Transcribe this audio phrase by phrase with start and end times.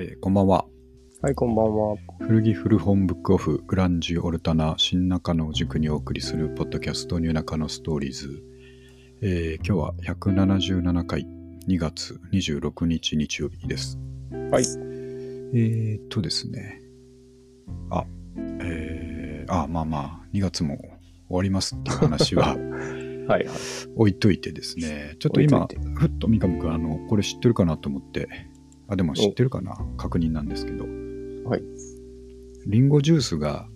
[0.00, 0.64] えーこんばんは。
[1.20, 1.94] はい、こんばんは。
[2.20, 8.42] 古着古本ブックオフグランジオルタナ新中野を軸にお送りするポッドキャストニューナカのストーリーズ。
[9.20, 11.26] えー今日は177回
[11.68, 13.98] 2月26日日曜日です。
[14.50, 14.64] はい。
[15.52, 16.80] えー、っとですね。
[17.90, 18.06] あ、
[18.62, 20.90] えー、あ、まあまあ、2月も終
[21.28, 22.56] わりますっていう話は
[23.28, 23.56] はいはい。
[23.96, 25.16] 置いといてですね。
[25.18, 28.28] ちょっと今置いとい、ふっと三上君、あの、これ知ってるかなと思って、
[28.90, 29.78] あ、でも知ってるかな？
[29.96, 30.84] 確認なんですけど。
[31.48, 31.62] はい。
[32.66, 33.66] リンゴジュースが、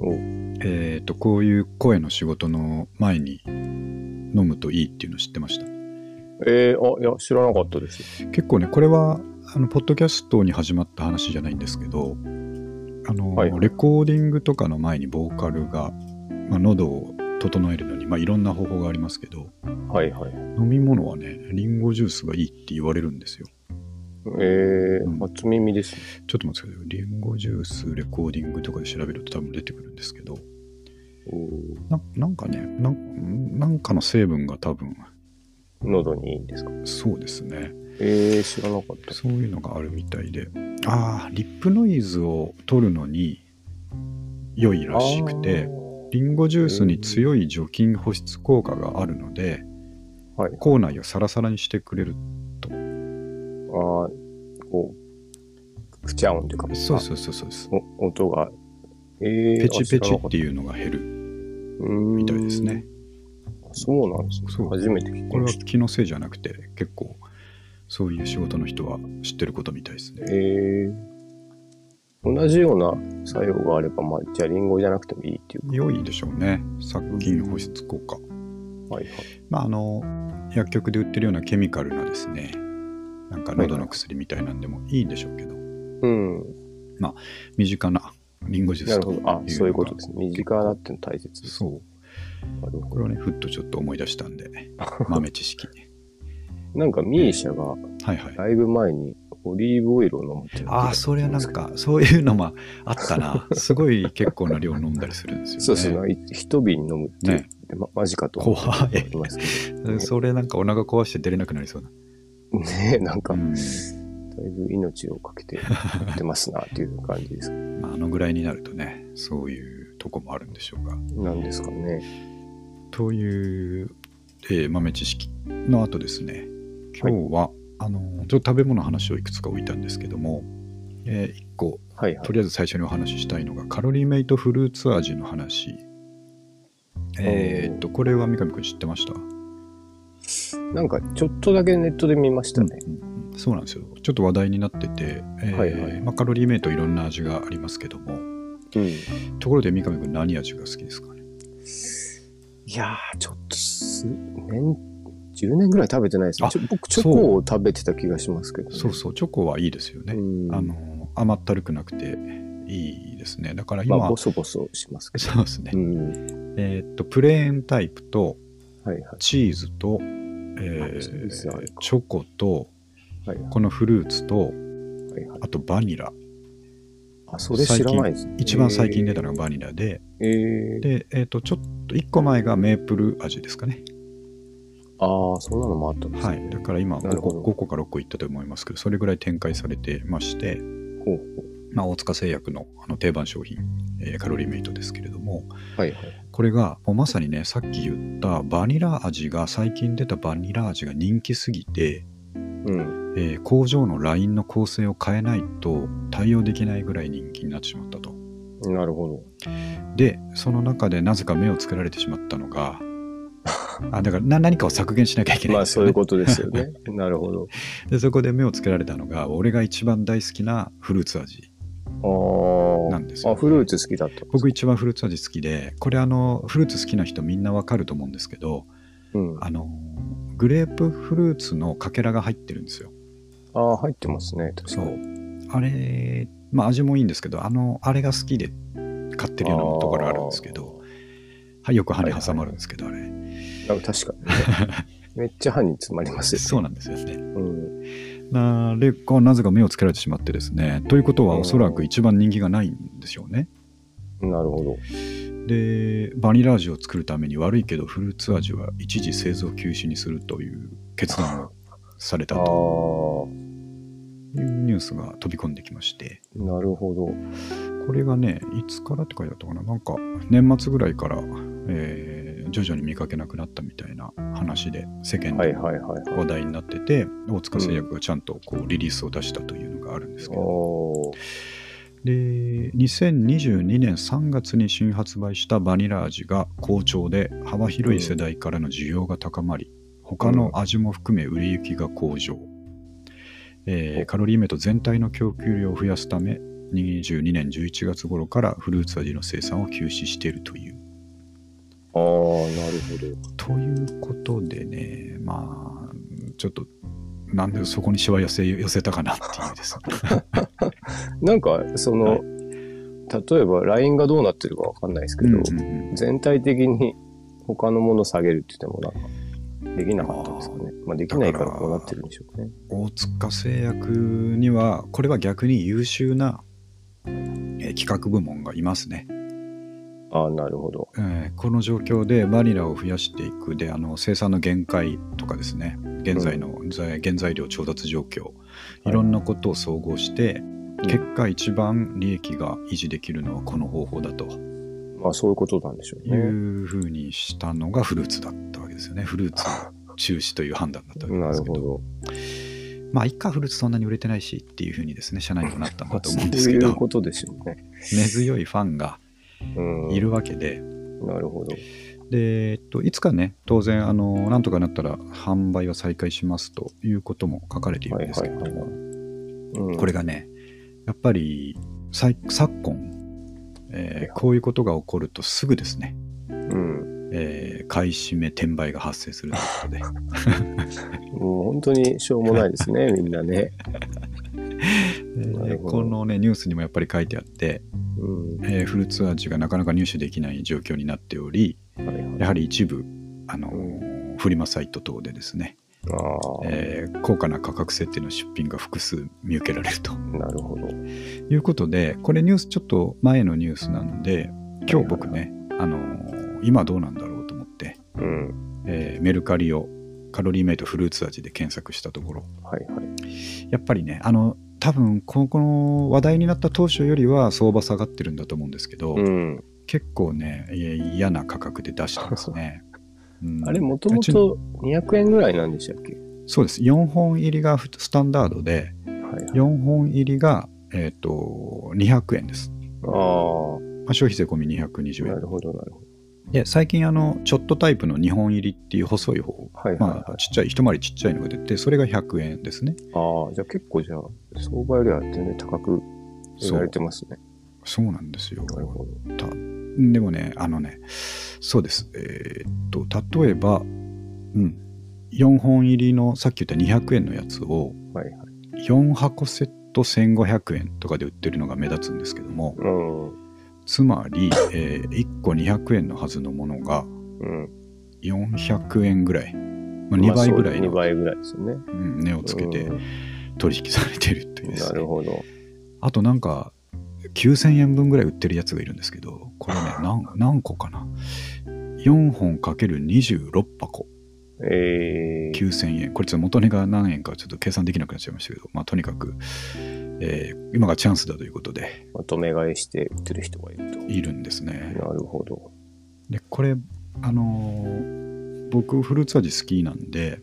[0.00, 5.66] おえー、とこういう声の仕事の前に飲むといいっていうの知ってました？
[6.46, 8.26] えー、あ、いや、知らなかったです。
[8.28, 9.20] 結構ねこれは
[9.54, 12.16] あのポッドキャストに始まった話じゃないんですけど
[13.08, 15.92] あの、はいはいレコーディングとかの前にボーカルが、
[16.50, 19.50] まあ、喉を整えるのに、まあ、いろんな方法がありますけど
[19.88, 20.32] はいはい。
[20.58, 23.46] 飲み物はねリンゴジュースがいいって言われるんですよ
[24.40, 25.18] えー、うん。
[25.18, 26.02] 初耳ですね。
[26.26, 30.34] ちょっと待ってくださいリンゴジュースレコーディングとかで調べると多分出てくるんですけど。
[31.28, 34.96] おななんかねなんなんかの成分が多分。
[35.82, 36.70] 喉にいいんですか？
[36.84, 37.72] そうですね。
[37.98, 39.12] えー、知らなかった。
[39.14, 40.48] そういうのがあるみたいで。
[40.86, 43.44] ああリップノイズを取るのに
[44.54, 45.68] 良いらしくて
[46.12, 49.64] リンゴジュースに強い除菌保湿効果があるので
[50.36, 50.52] はい。
[50.58, 52.14] 口内をサラサラにしてくれる
[53.76, 54.94] あーこ
[56.02, 58.50] う、くちゃ音というか、そうそうそうそうですお音が、
[59.20, 61.00] えー、ペチペチってういうのが減る
[61.80, 62.84] みみたいですね。
[63.72, 64.46] そうなんですね。
[64.48, 65.52] そう初めて聞きこれは。
[65.52, 67.16] 気のせいじゃなくて結構
[67.88, 72.94] そういう仕事の人は知ってることみたいですねえー、同じような
[73.26, 78.22] 作用があれば、まあ、じゃあリンゴじゃなくてもいいっていう良いでしょうね殺菌保湿効果か。
[78.88, 79.14] はいはい。
[79.50, 80.02] まああの
[80.54, 82.52] 薬局で売ってるようなケミカルなですね
[83.30, 86.44] なんか喉の薬みたいなんでもいいんでしょうけど、うん。
[87.56, 88.12] 身近な
[88.48, 89.30] リンゴジュースとなるほど。
[89.30, 90.14] あ、そういうことですね。
[90.28, 91.56] 身近だっていうの大切です。
[91.56, 92.60] そう。
[92.60, 94.50] なるほこれをねふっとちょっと思い出したんで
[95.08, 95.66] 豆知識。
[95.66, 96.78] ど。
[96.78, 98.36] なんかミーシャがはいはい。
[98.36, 102.52] ライブ前にオリーブオイルを飲むっていうのを聞いたああそれはなんかそういうのも
[102.84, 103.46] あったな。
[103.52, 105.64] すごい結構な量飲んだりするんですよね。
[105.64, 107.48] そうそう、い一瓶飲むっていう、ね。
[107.76, 110.00] ま、マジかと思って怖いますけど。
[110.00, 111.90] それなんかお腹壊して出れなくなりそうな、
[112.52, 113.52] ねえ、なんか、うん。
[113.54, 115.62] だいぶ命をかけてや
[116.12, 117.50] ってますなっていう感じです。
[117.80, 120.96] まあ、あのぐらいになるとねそういうとこもあるんでしょうが。
[121.24, 122.02] なんですかね。
[122.90, 123.90] という、
[124.50, 126.46] えー豆知識の後ですね。
[127.00, 130.42] 今日は、あのちょっと食べ物の話をいくつか置いたんですけども、
[131.06, 132.26] え1個はいはい。
[132.26, 132.32] と。
[132.32, 135.78] りあえず最初にお話ししたいのがカロリーメイトフルーツ味の話。
[137.18, 139.14] えーっとこれは三上君知ってました？
[140.74, 142.78] なんかちょっとだけネットで見ましたね。
[142.86, 149.38] うんそうなんですよちょっと話題になってて、えーはいはいまあ、カロリーメイトいろんな味がありますけどもうん。
[149.40, 151.22] ところで三上君何味が好きですかね？
[152.64, 154.76] いやー、ちょっとす、年、
[155.34, 156.48] 10年ぐらい食べてないですね。
[156.48, 158.76] あちょ僕、チョコを食べてた気がしますけど、ね。
[158.76, 160.20] そうそうチョコはいいですよね、う
[160.50, 162.18] んあの甘ったるくなくて
[162.66, 165.24] いいですねだから今、まあ、ボソボソしますけど。
[165.24, 166.54] そうですね、うん。
[166.58, 168.38] えーっとプレーンタイプと
[168.86, 169.16] はいはい。
[169.18, 171.00] チーズと、えー
[171.80, 172.68] チョコと
[173.26, 173.50] はいはい。
[173.50, 174.50] このフルーツとはい
[175.28, 175.38] はい。
[175.42, 176.12] あとバニラ。
[177.28, 178.36] あ、それ知らないですね。
[178.38, 183.82] 一番最近出たのがバニラで、えー、えーで、えーっとちょっと1個前がメープル味ですかね。
[184.98, 186.40] ああ、そんなのもあったんですね。
[186.40, 186.50] はい。
[186.50, 190.56] だから今5個なるほど ,5 個か6個いったと思いますけどそれぐらい展開されてまして、
[191.04, 193.58] ほうほまあ、大塚製薬のあの定番商品、
[194.00, 195.44] えーカロリーメイトですけれども
[195.76, 195.80] う。
[195.80, 196.26] はいはい。
[196.32, 203.14] これがもうまさにねさっき言ったバニラ味が最近出たバニラ味が人気すぎて、うん。
[203.18, 208.14] えー工場のラインの構成を変えないと対応できないぐらい人気になってしまったと
[208.62, 209.22] なるほど。
[209.96, 212.80] でその中でなぜか目をつけられてしまったのが
[213.92, 216.72] あだからな何かを削減しなきゃいけないんまあ、そういうことですよね。
[216.88, 217.48] なるほど。
[217.90, 221.50] でそこで目をつけられたのが俺が一番大好きなフルーツ味。
[222.90, 224.24] なんですよあ、フルーツ好きだった。
[224.30, 228.66] 僕一番フルーツ味好きでこれあのフルーツ好きな人みんなわかると思うんですけど
[229.14, 229.38] うん。
[229.38, 229.68] ああの
[230.36, 232.90] グレープフルーツのかけらが入ってるんですよ
[233.54, 234.52] あー、入ってますね。
[234.54, 235.48] 確かに。
[235.50, 238.50] あれまあ味もいいんですけどあのあれが好きで
[239.16, 240.80] 買ってるようなところあるんですけど
[241.62, 243.82] はいよく歯に挟まるんですけどあれあー。
[243.82, 244.86] 確かに、ね。
[245.16, 246.44] めっちゃ歯に詰まりますよね。
[246.44, 247.82] そうなんですよねうん。
[248.30, 250.82] なでこうなぜか目をつけられてしまってですね。
[250.88, 253.48] ということはうんおそらく一番人気がないんでしょうね。
[254.20, 254.76] なるほど。
[255.46, 261.52] でバニラ味を作るために悪いけどフルーツ味は一時製造休止にするという決断を
[261.98, 263.28] されたと
[264.34, 267.06] いうニュースが飛び込んできまして、なるほど。
[267.86, 269.94] これがね、いつからって書いてあったかな、なんか
[270.28, 271.22] 年末ぐらいから、
[271.68, 272.15] えー
[272.50, 275.52] 徐々に見かけなくなったみたいな話で世間はい
[276.04, 276.10] で。
[276.10, 281.12] 話題になってて、大塚製薬がちゃんとこうリリースを出したというのがあるんですけど、
[282.04, 289.70] で、2022年3月に新発売したバニラ味が好調で、幅広い世代からの需要が高まり、
[290.02, 292.38] 他の味も含め売れ行きが向上。
[293.66, 296.40] えーカロリーメイト全体の供給量を増やすため、
[296.72, 300.75] 22年11月頃からフルーツ味の生産を休止しているという。
[301.96, 302.02] ああ、
[302.50, 302.80] なる
[303.38, 305.94] ということでね、まあ、
[306.36, 306.66] ちょっと、
[307.32, 309.78] なんでそこにしわ寄せ寄せたかなっていうです。
[311.22, 312.20] なんか、その、
[313.30, 316.94] 例えば LINE がどうなってるかわかんないですけど、うんうんうん全体的に
[317.46, 320.72] 他のもの下げるって言ってもなんか、できなかったんですかね。
[320.84, 322.50] まあ、できないからこうなってるんでしょうね。
[322.68, 323.90] 大塚製薬
[324.36, 326.42] にはこれは逆に優秀な、
[327.06, 329.08] えー企画部門がいますね、
[330.16, 330.88] ああ、なるほど。
[330.98, 338.30] えーこの状況でバニラを増やしていくであの生産の限界とかですね現在の材原材料調達状況
[338.86, 340.42] いろんなことを総合して、
[340.82, 344.26] 結果一番利益が維持できるのはこの方法だと
[344.98, 346.16] まあ、そういうことなんでしょういね。
[346.18, 349.44] うふうにしたのがフルーツだったわけですよねフルーツ
[349.96, 351.80] 中止という判断だったわけなですけどるほど。
[352.92, 357.56] まあ一家フルーツそんなに売れてないしっていうふうにですね社内もなったんだと思うんです そうけどいうことでしょうね。
[357.92, 359.05] 根強いファンがうん。
[359.90, 360.60] いるわけで、
[361.06, 361.54] なるほど。
[362.10, 368.70] で、えっと、いつかね、当然、あの、なんとかなったら販売は再開しますということも書かれているはいんですけど、はいはいはい。
[368.70, 370.28] うん、これがね、
[370.86, 371.56] やっぱり、
[371.92, 372.14] 昨
[372.62, 372.92] 今、
[373.70, 375.96] えーこういうことが起こるとすぐですね、
[376.28, 377.10] うん。
[377.12, 379.38] えー買い占め、転売が発生すると
[379.76, 379.88] いうこ
[381.12, 383.50] と もう本当にしょうもないですね、みんなね。
[385.64, 387.62] このね、ニュースにもやっぱり書いてあって、
[387.98, 388.44] うん。
[388.44, 392.20] えーフルーツ味がなかなか入手できない状況になっており、はいはい。
[392.20, 392.84] やはり一部、
[393.28, 395.56] あのうフリマサイト等でですね、
[396.44, 400.66] えー高価な価格設定の出品が複数見受けられるとなるほど。
[400.68, 404.30] いうことで、これニュースちょっと前のニュースなので、
[404.68, 408.64] 今日僕ね、あのー今どうなんだろうと思って、うん。
[408.66, 409.68] えーメルカリを
[410.12, 413.48] カロリーメイトフルーツ味で検索したところ、はいはい。
[413.50, 419.44] やっぱりね、あの、多分ここの話題になった当初よりは相場下がってるんだと思うんですけど、うん。
[419.66, 422.62] 結構ね、嫌な価格で出してますね。
[423.22, 425.96] うんあれ、もともと200円ぐらいなんでしたっけ？
[426.26, 426.60] そうです。
[426.62, 429.24] 4本入りがふスタンダードで、はいはい。
[429.32, 432.52] 4本入りが、えっ、と、200円です。
[432.84, 435.14] ああ、まあ、消費税込み220円。
[435.14, 435.80] なるほどなるほ
[436.32, 439.50] で、最近、あの、ちょっとタイプの2本入りっていう細い方、ど。
[439.54, 440.16] はいはいまあ、はい。
[440.18, 442.74] ちっちゃい、一回りちっちゃいのが出て、それが100円ですね。
[442.94, 444.00] ああ、じゃあ結構じゃあ、
[444.38, 445.82] 相場よりは全然高く
[446.42, 447.18] 売られてますね。
[447.64, 448.44] そうなんですよ。
[448.44, 449.16] なるほど。
[449.16, 450.78] たでもね、あのね、
[451.40, 451.90] そうです。
[451.94, 454.56] えーっと、例えば、うん、
[455.12, 458.12] 4本入りのさっき言った200円のやつを、はいは
[458.56, 458.66] い。
[458.68, 463.12] 4箱セット1500円とかで売ってるのが目立つんですけども、うん。
[463.66, 467.50] つまり、え1個200円のはずのものがうん。
[468.02, 471.52] 400円ぐらい、まあ、2倍ぐらい2の、倍ぐらいですよね。
[471.66, 472.80] うん値をつけてうん
[473.38, 475.24] 取引されてるというなるほど。
[475.80, 476.52] あとなんか
[477.14, 480.86] 9000円分ぐらい売ってるやつがいるんですけどこれね何何個かな。
[481.46, 483.86] 4本かける26箱。
[484.42, 485.94] えー、9000円。
[485.94, 489.14] これちょっと元値が何円かちょっと計算できなくなっちゃいましたけどまあとにかく、
[490.00, 491.86] えー今がチャンスだということで。
[491.92, 493.78] まとめ買いして売ってる人がいると。
[493.80, 494.74] いるんですね。
[494.78, 495.52] なるほど。
[496.08, 496.56] でこれ
[497.02, 498.06] あのー
[498.50, 500.20] 僕フルーツ味好きなんで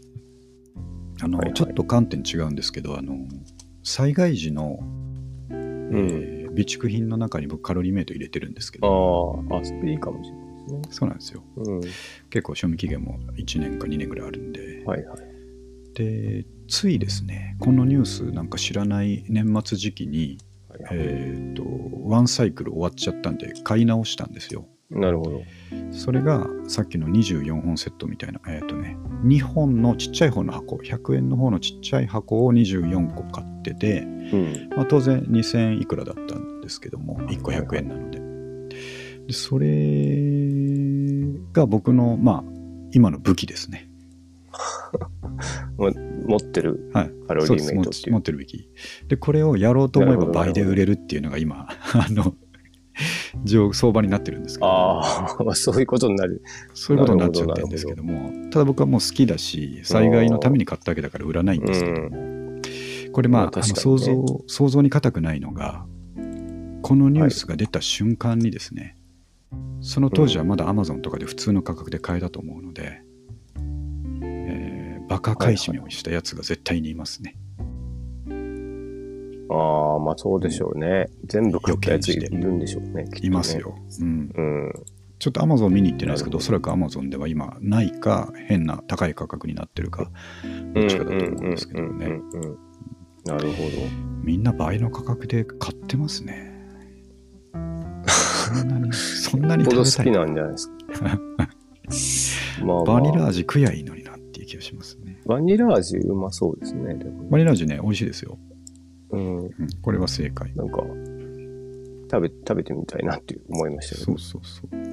[1.23, 3.17] あの、はいはいちょっと観点違うんですけどあの
[3.83, 4.79] 災害時の、
[5.49, 5.91] うん。
[5.93, 10.81] えー備蓄品の中に僕カロリーメイト入れてるんですけどああ、あ、それいいかもしれないですね。
[10.91, 11.81] そうなんですようん。
[12.29, 15.17] 結構賞味期限も1年か2年ぐらいあるんで、はいはい。
[15.95, 20.39] でついですねこのニュースなんか知らない年末時期に、
[20.69, 21.63] はいはいえー、と
[22.07, 25.41] ワンサイクル終わっちゃったんで買い直したんですよなるほど。
[25.91, 34.69] それがさっきの24本セットみたいなえっ、とね2本のちっちゃい方の箱100円の方のちっちゃい箱を24個買ってて、うん。
[34.75, 38.19] まあ、当然2000いくらだったんですけども1個100円なので
[39.27, 39.67] でそれ
[41.53, 42.43] が僕のまあ
[42.91, 43.89] 今の武器ですね
[45.77, 46.89] 持ってる？
[46.93, 47.83] はいカロリーメイトっていう。
[47.83, 48.69] そうです持ってるべき。
[49.07, 52.33] で、これをやろうと思えば倍で売れるっていうのが今、 あの、上
[53.73, 56.41] 相場になってるんですけど、ああ、ま あそういうことになる。
[56.73, 62.61] そういうことになっちゃってるんですけども、ただ僕はもう好きだし、災害のために買ったわけだから売らないんですけども、
[63.11, 63.63] これまあ,、ね。
[63.63, 65.85] 想像想像に難くないのが
[66.81, 68.97] このニュースが出た瞬間にですね、
[69.81, 73.01] その当時はまだ Amazon とかで普通の価格で買えたと思うので、
[74.21, 74.73] えー
[75.07, 77.35] バカ買い占めをしたやつが絶対にいますね。
[79.49, 81.07] ああ、まあそうでしょうね。
[81.25, 83.05] 全部買ったやついるんでしょうね。
[83.21, 83.57] います。
[83.57, 83.75] よ。
[84.01, 84.73] うん、うん。
[85.19, 90.11] ちょっと Amazon 見に行ってないですけど、おそらく Amazon では今ないか変な高い価格になってるか、
[90.73, 92.19] どっちかだと思うんですけどね。
[93.25, 93.63] なるほ
[94.21, 96.53] みんな倍の価格で買ってますね。
[97.53, 100.11] そんなに、 そんなに食べたい。
[100.11, 100.75] なんじゃないですか。
[102.65, 105.21] まあ、まあ、バニラ味食やいいのになっていう気がしますね。
[105.25, 106.97] バニラ味うまそうですね。
[107.29, 108.37] バニラ味ね、美味しいですよ。
[109.13, 109.37] うん。
[109.45, 109.51] うん、
[109.81, 110.53] これは正解。
[110.55, 110.83] なんか、
[112.11, 114.19] 食べ、食べてみたいなって思いましたけどそう。
[114.19, 114.83] そうそう。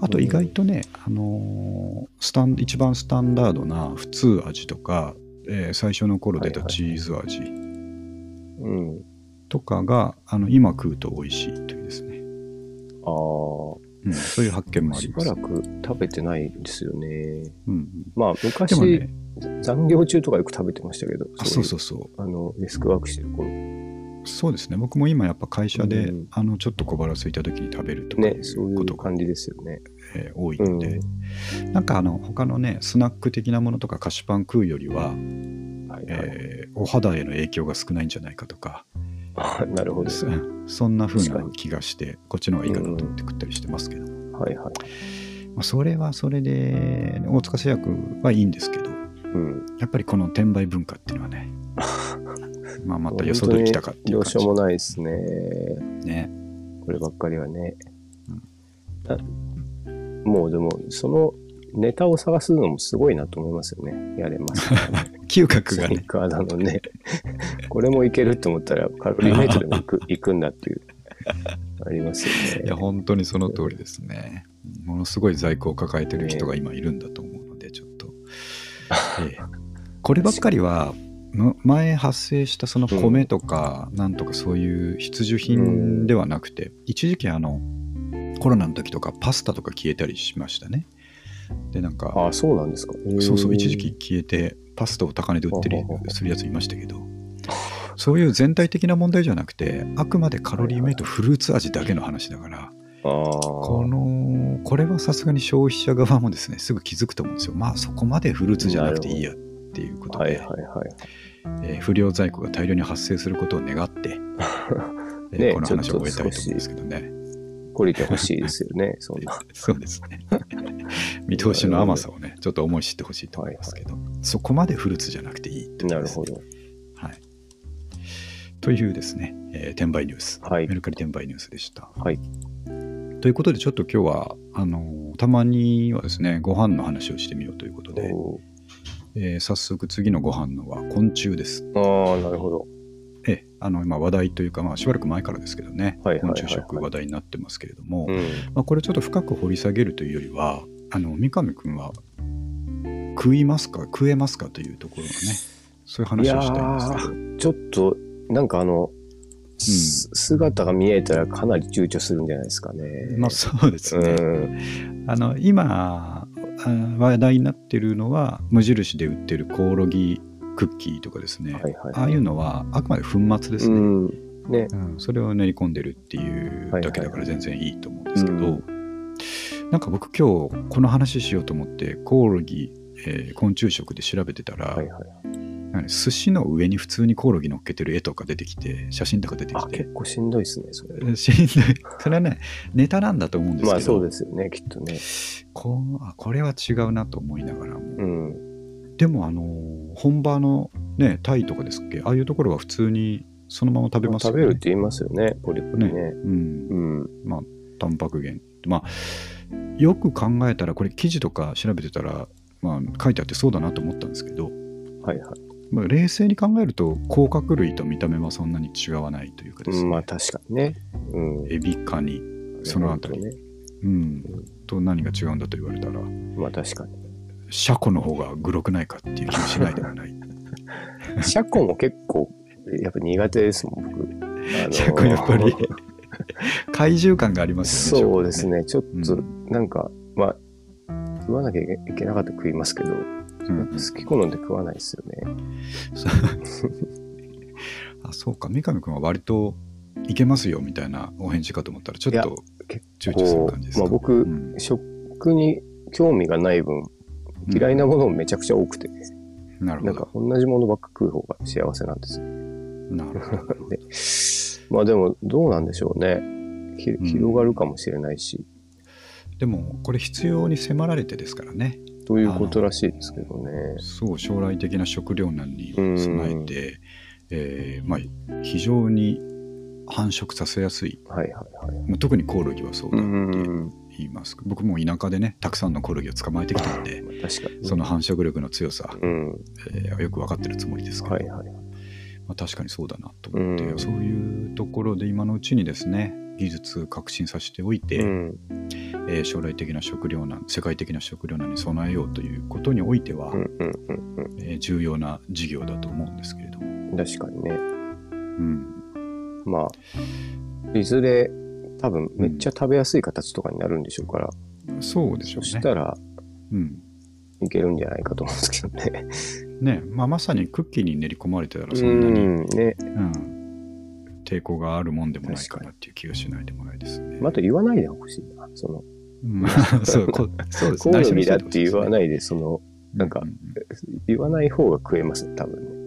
[0.00, 5.14] あと意外とね、あのースタン一番スタンダードな普通味とか、
[5.48, 9.04] えー最初の頃出たチーズ味うん。
[9.48, 12.20] とかが、あの今食うと美味しいというですね、
[13.04, 15.26] ああ、うん、そういう発見もあります。
[15.26, 17.06] しばらく食べてないんですよね。
[17.66, 19.10] うんうん、まあ、で昔、もね、
[19.62, 22.00] 残業中とかよく食べてましたけど、あそうそうそう。
[22.00, 22.22] う。
[22.22, 23.48] あの、デスクワークしてる頃。
[24.24, 24.76] そうですね。
[24.76, 29.80] 僕も今やっぱ会社で、うんあのちょっと小腹空いた時に食べるとかそういう感じですよね。
[30.14, 30.78] えー多いうん。
[30.78, 31.00] ので、
[31.72, 36.04] なんかあの他のね、スナック的なものとか菓子パン食うよりは、はいはい。
[36.08, 38.98] えーお肌への影響が少ないんじゃないかとか、あ
[39.74, 40.10] なるほど。
[40.10, 40.26] そ
[40.66, 44.04] そんな風な気がして、こっちの方がいいかなと思って食ったりしてますけど、
[44.38, 44.72] はいはい。
[45.54, 47.90] まあ、それはそれで、大塚製薬
[48.22, 48.90] はいいんですけど、
[49.34, 49.66] うん。
[49.78, 51.48] やっぱりこの転売文化っていうのはね、
[52.84, 55.12] まあまたよそで来たかっていうどうしよう感もないですね。
[56.00, 56.08] じ。
[56.08, 56.30] ね。
[56.84, 57.76] こればっかりはね。
[59.04, 59.18] な
[60.24, 61.34] もうでも、その
[61.74, 64.20] ネタを探すのもすごいなと思いますよね。
[64.20, 64.70] やれます、
[65.30, 66.82] 嗅覚がね、カーなのね。
[67.68, 70.80] これもいけるって思ったら、カロリーメイトでも行く 行くんだっていう、
[71.86, 72.26] あります
[72.58, 72.80] よいや、ね。
[72.80, 74.44] 本当にその通りですね。
[74.84, 78.12] ものすごい在庫を抱えてる人が今いるんだと思うので、ちょっと。
[79.22, 79.60] ええ
[80.02, 80.94] こればっかりは、
[81.32, 87.60] む前発生したその米とか、なんとかそういう必需品ではなくて、一時期あの、
[88.40, 90.86] コロナの時とかパスタとか消えたりしましたね。
[91.70, 92.94] で、なんか、ああ、そうなんですか。
[93.20, 96.96] そうそう、一時期消えて、パスタを高値で売ってるするやついましたけど、
[97.96, 102.72] そういう全体的な問題じゃなくて、あくまでカロリーメイトフルーツ味だけの話だから。
[103.02, 107.54] この、これはさすがに消費者側もですね、すぐ気づくと思うんですよ。
[107.54, 109.34] まあ、そこまでフルーツじゃなくていいやっ
[109.74, 110.40] ていうことで、
[111.80, 114.18] 不良在庫が大量に発生することを願って、
[115.32, 117.20] えーねこの話を終えたいと思うんですけどね。
[117.74, 119.38] 懲りてほしいですよね、そんな。
[119.54, 120.20] そうですね。
[121.26, 126.42] 見通しの甘さをね、ちょっと思い知ってほしいと思いますけど、そこまでフルーツじゃなくていいってことですなるほど。
[126.96, 127.20] はい。
[128.60, 131.90] というですね、えー転売ニュース、はいメルカリ転売ニュースでした。
[131.96, 132.18] はい。
[133.20, 138.12] ということで、ちょっと今日は、あのーたまにはですね、ご飯の話をしてみようということで、
[139.14, 141.70] えー早速次のご飯のは昆虫です。
[141.74, 142.66] ああ、なるほど。
[143.26, 148.16] ええ、あの今話題というか、まあ、しばらく前からですけどね、はいはいはいはい昆虫食話題になってますけれども、うん。
[148.54, 151.92] まあ、これちょっと深く掘り下げるというよりは、あの三上君は
[153.20, 155.12] 食いますか、食えますかというところのね、
[155.84, 157.96] そういうい話やをしたいんですけど、ー、ちょっと、
[158.30, 158.90] なんかあの、
[159.58, 163.14] す姿が見えたらかなり躊躇するんじゃないですかね。
[163.18, 164.16] まあそうですね。
[164.18, 165.04] うん。
[165.06, 166.26] あの今
[166.64, 170.18] あ話題になってるのは無印で売ってるコオロギ
[170.56, 171.74] クッキーとかですね、はいはい。
[171.92, 174.06] ああいうのはあくまで粉末ですね、うん。
[174.48, 174.66] ね。
[174.72, 178.64] うんそれを練り込んでるっていうだけだから全然いいと思うんですけど、うん
[179.70, 182.72] なんか僕今日この話しようと思ってコオロギ、
[183.06, 185.02] えー昆虫食で調べてたら、はいはい。
[185.86, 191.14] 寿司の上に普通にコオロギ乗っけてる絵とか出てきて写真とか出てあ、きて結構しんどいですね、それ。
[191.16, 191.46] しんどい
[192.00, 192.38] それはね
[192.74, 194.98] ネタなんだと思うんですけど、まあそうですよね、きっとね。
[195.52, 198.96] こうあこれは違うなと思いながらも、うん。
[198.96, 199.42] でもあの
[199.94, 202.00] 本場のねタイとかですっけ？
[202.04, 205.90] ああいうところは普通にそのまま食べますよね食べるって言いますよね、ポリポリね。
[205.92, 207.08] うんうん。
[207.24, 207.40] まあ
[207.78, 208.84] タンパク源まあ
[209.78, 212.28] よく考えたらこれ記事とか調べてたら、
[212.62, 214.50] まあ、書いてあってそうだなと思ったんですけど、
[215.02, 215.28] はいはい。
[215.70, 220.74] まあ、冷静に考えると甲殻類と見た目はそんなに違わないというかですね、うんまあ確かにね。
[221.12, 221.46] うん。
[221.52, 222.20] エビカニ
[222.64, 223.30] そのあたり、ね。
[223.82, 224.24] うん、
[224.66, 226.92] と何が違うんだと言われたらまあ確かに。
[227.50, 230.14] シャコの方がグロくないかっていう気もしないでもない
[231.22, 232.30] シャコも結構、
[232.80, 234.00] やっぱ苦手ですもん、僕。
[234.02, 235.54] あのーシャコやっぱり
[236.72, 238.64] 怪獣感がありますよねそうですね。
[238.64, 240.36] ちょっとう、なんか、まあ、
[241.20, 245.36] 食わなきゃいけなかったら食いますけど、好き好んで食わないですよね。
[246.44, 246.72] そ う
[248.04, 248.48] あ、そうか。
[248.48, 249.54] 三上君は割と
[250.08, 252.36] いけますよみたいなお返事かと思ったら、ちょっと
[252.68, 253.84] 結躊躇する感じですか？
[253.84, 255.60] まあ僕、うん食に
[255.92, 256.82] 興味がない分、
[257.52, 258.88] 嫌いなものもめちゃくちゃ多くて、
[259.60, 259.92] なるほど。
[259.92, 262.24] なんか同じものばっか食う方が幸せなんですよ。
[262.26, 263.68] なるほど。
[263.70, 263.78] で
[264.70, 266.22] まあでも、どうなんでしょうね。
[266.78, 268.46] 広がるかもしれないし、
[269.40, 271.78] でも、これ必要に迫られてですからね。
[272.06, 273.50] ということらしいですけどね。
[273.78, 276.80] そう、将来的な食糧難に備えて、
[277.30, 279.18] えーまあ、非常に
[279.86, 281.88] 繁殖させやすい、はいはいはい。
[281.88, 283.70] まあ特にコオロギはそううだってん。
[283.96, 284.36] 言います。
[284.44, 287.66] 僕も田舎でね、たくさんのコオロギを捕まえてきたんで、確かに。
[287.66, 289.40] その繁殖力の強さ、うん。
[289.72, 291.46] えーよく分かってるつもりですけど、はいはい。
[292.26, 298.38] まあ、確かにそうだなと思って、うんそういうところで今のうちにですね技術革新させておいて、うん。
[299.08, 306.96] えー将来的な食糧難世界的な食糧難に備えようということにおいては、うんうんうんうえー重要な事業だと思うんですけれども、ん。
[306.96, 307.50] 確かにね。
[307.50, 308.66] うん、
[309.44, 309.66] ま
[310.74, 311.30] あ、いずれ、
[311.78, 314.30] 多分めっちゃ食べやすい形とかになるんでしょうから、
[314.80, 315.60] そうでしょそうね。
[315.60, 315.94] したら
[316.52, 316.82] うん
[317.42, 319.06] いけるんじゃないかと思うんですけどね。
[319.60, 322.76] ねまあ、まさにクッキーに練り込まれてたらそんなに、うんうんね。
[324.30, 327.18] 抵抗があるもんでもないかなっていう気がしないでもないですね。
[327.20, 328.48] まあ、あと言わないでほしいな。
[328.54, 328.84] その、
[329.24, 332.60] うんそうこ そうですコオロギだって言わい、ないで、その、
[332.94, 335.80] なんかうう言わない方が食えます、多分ね。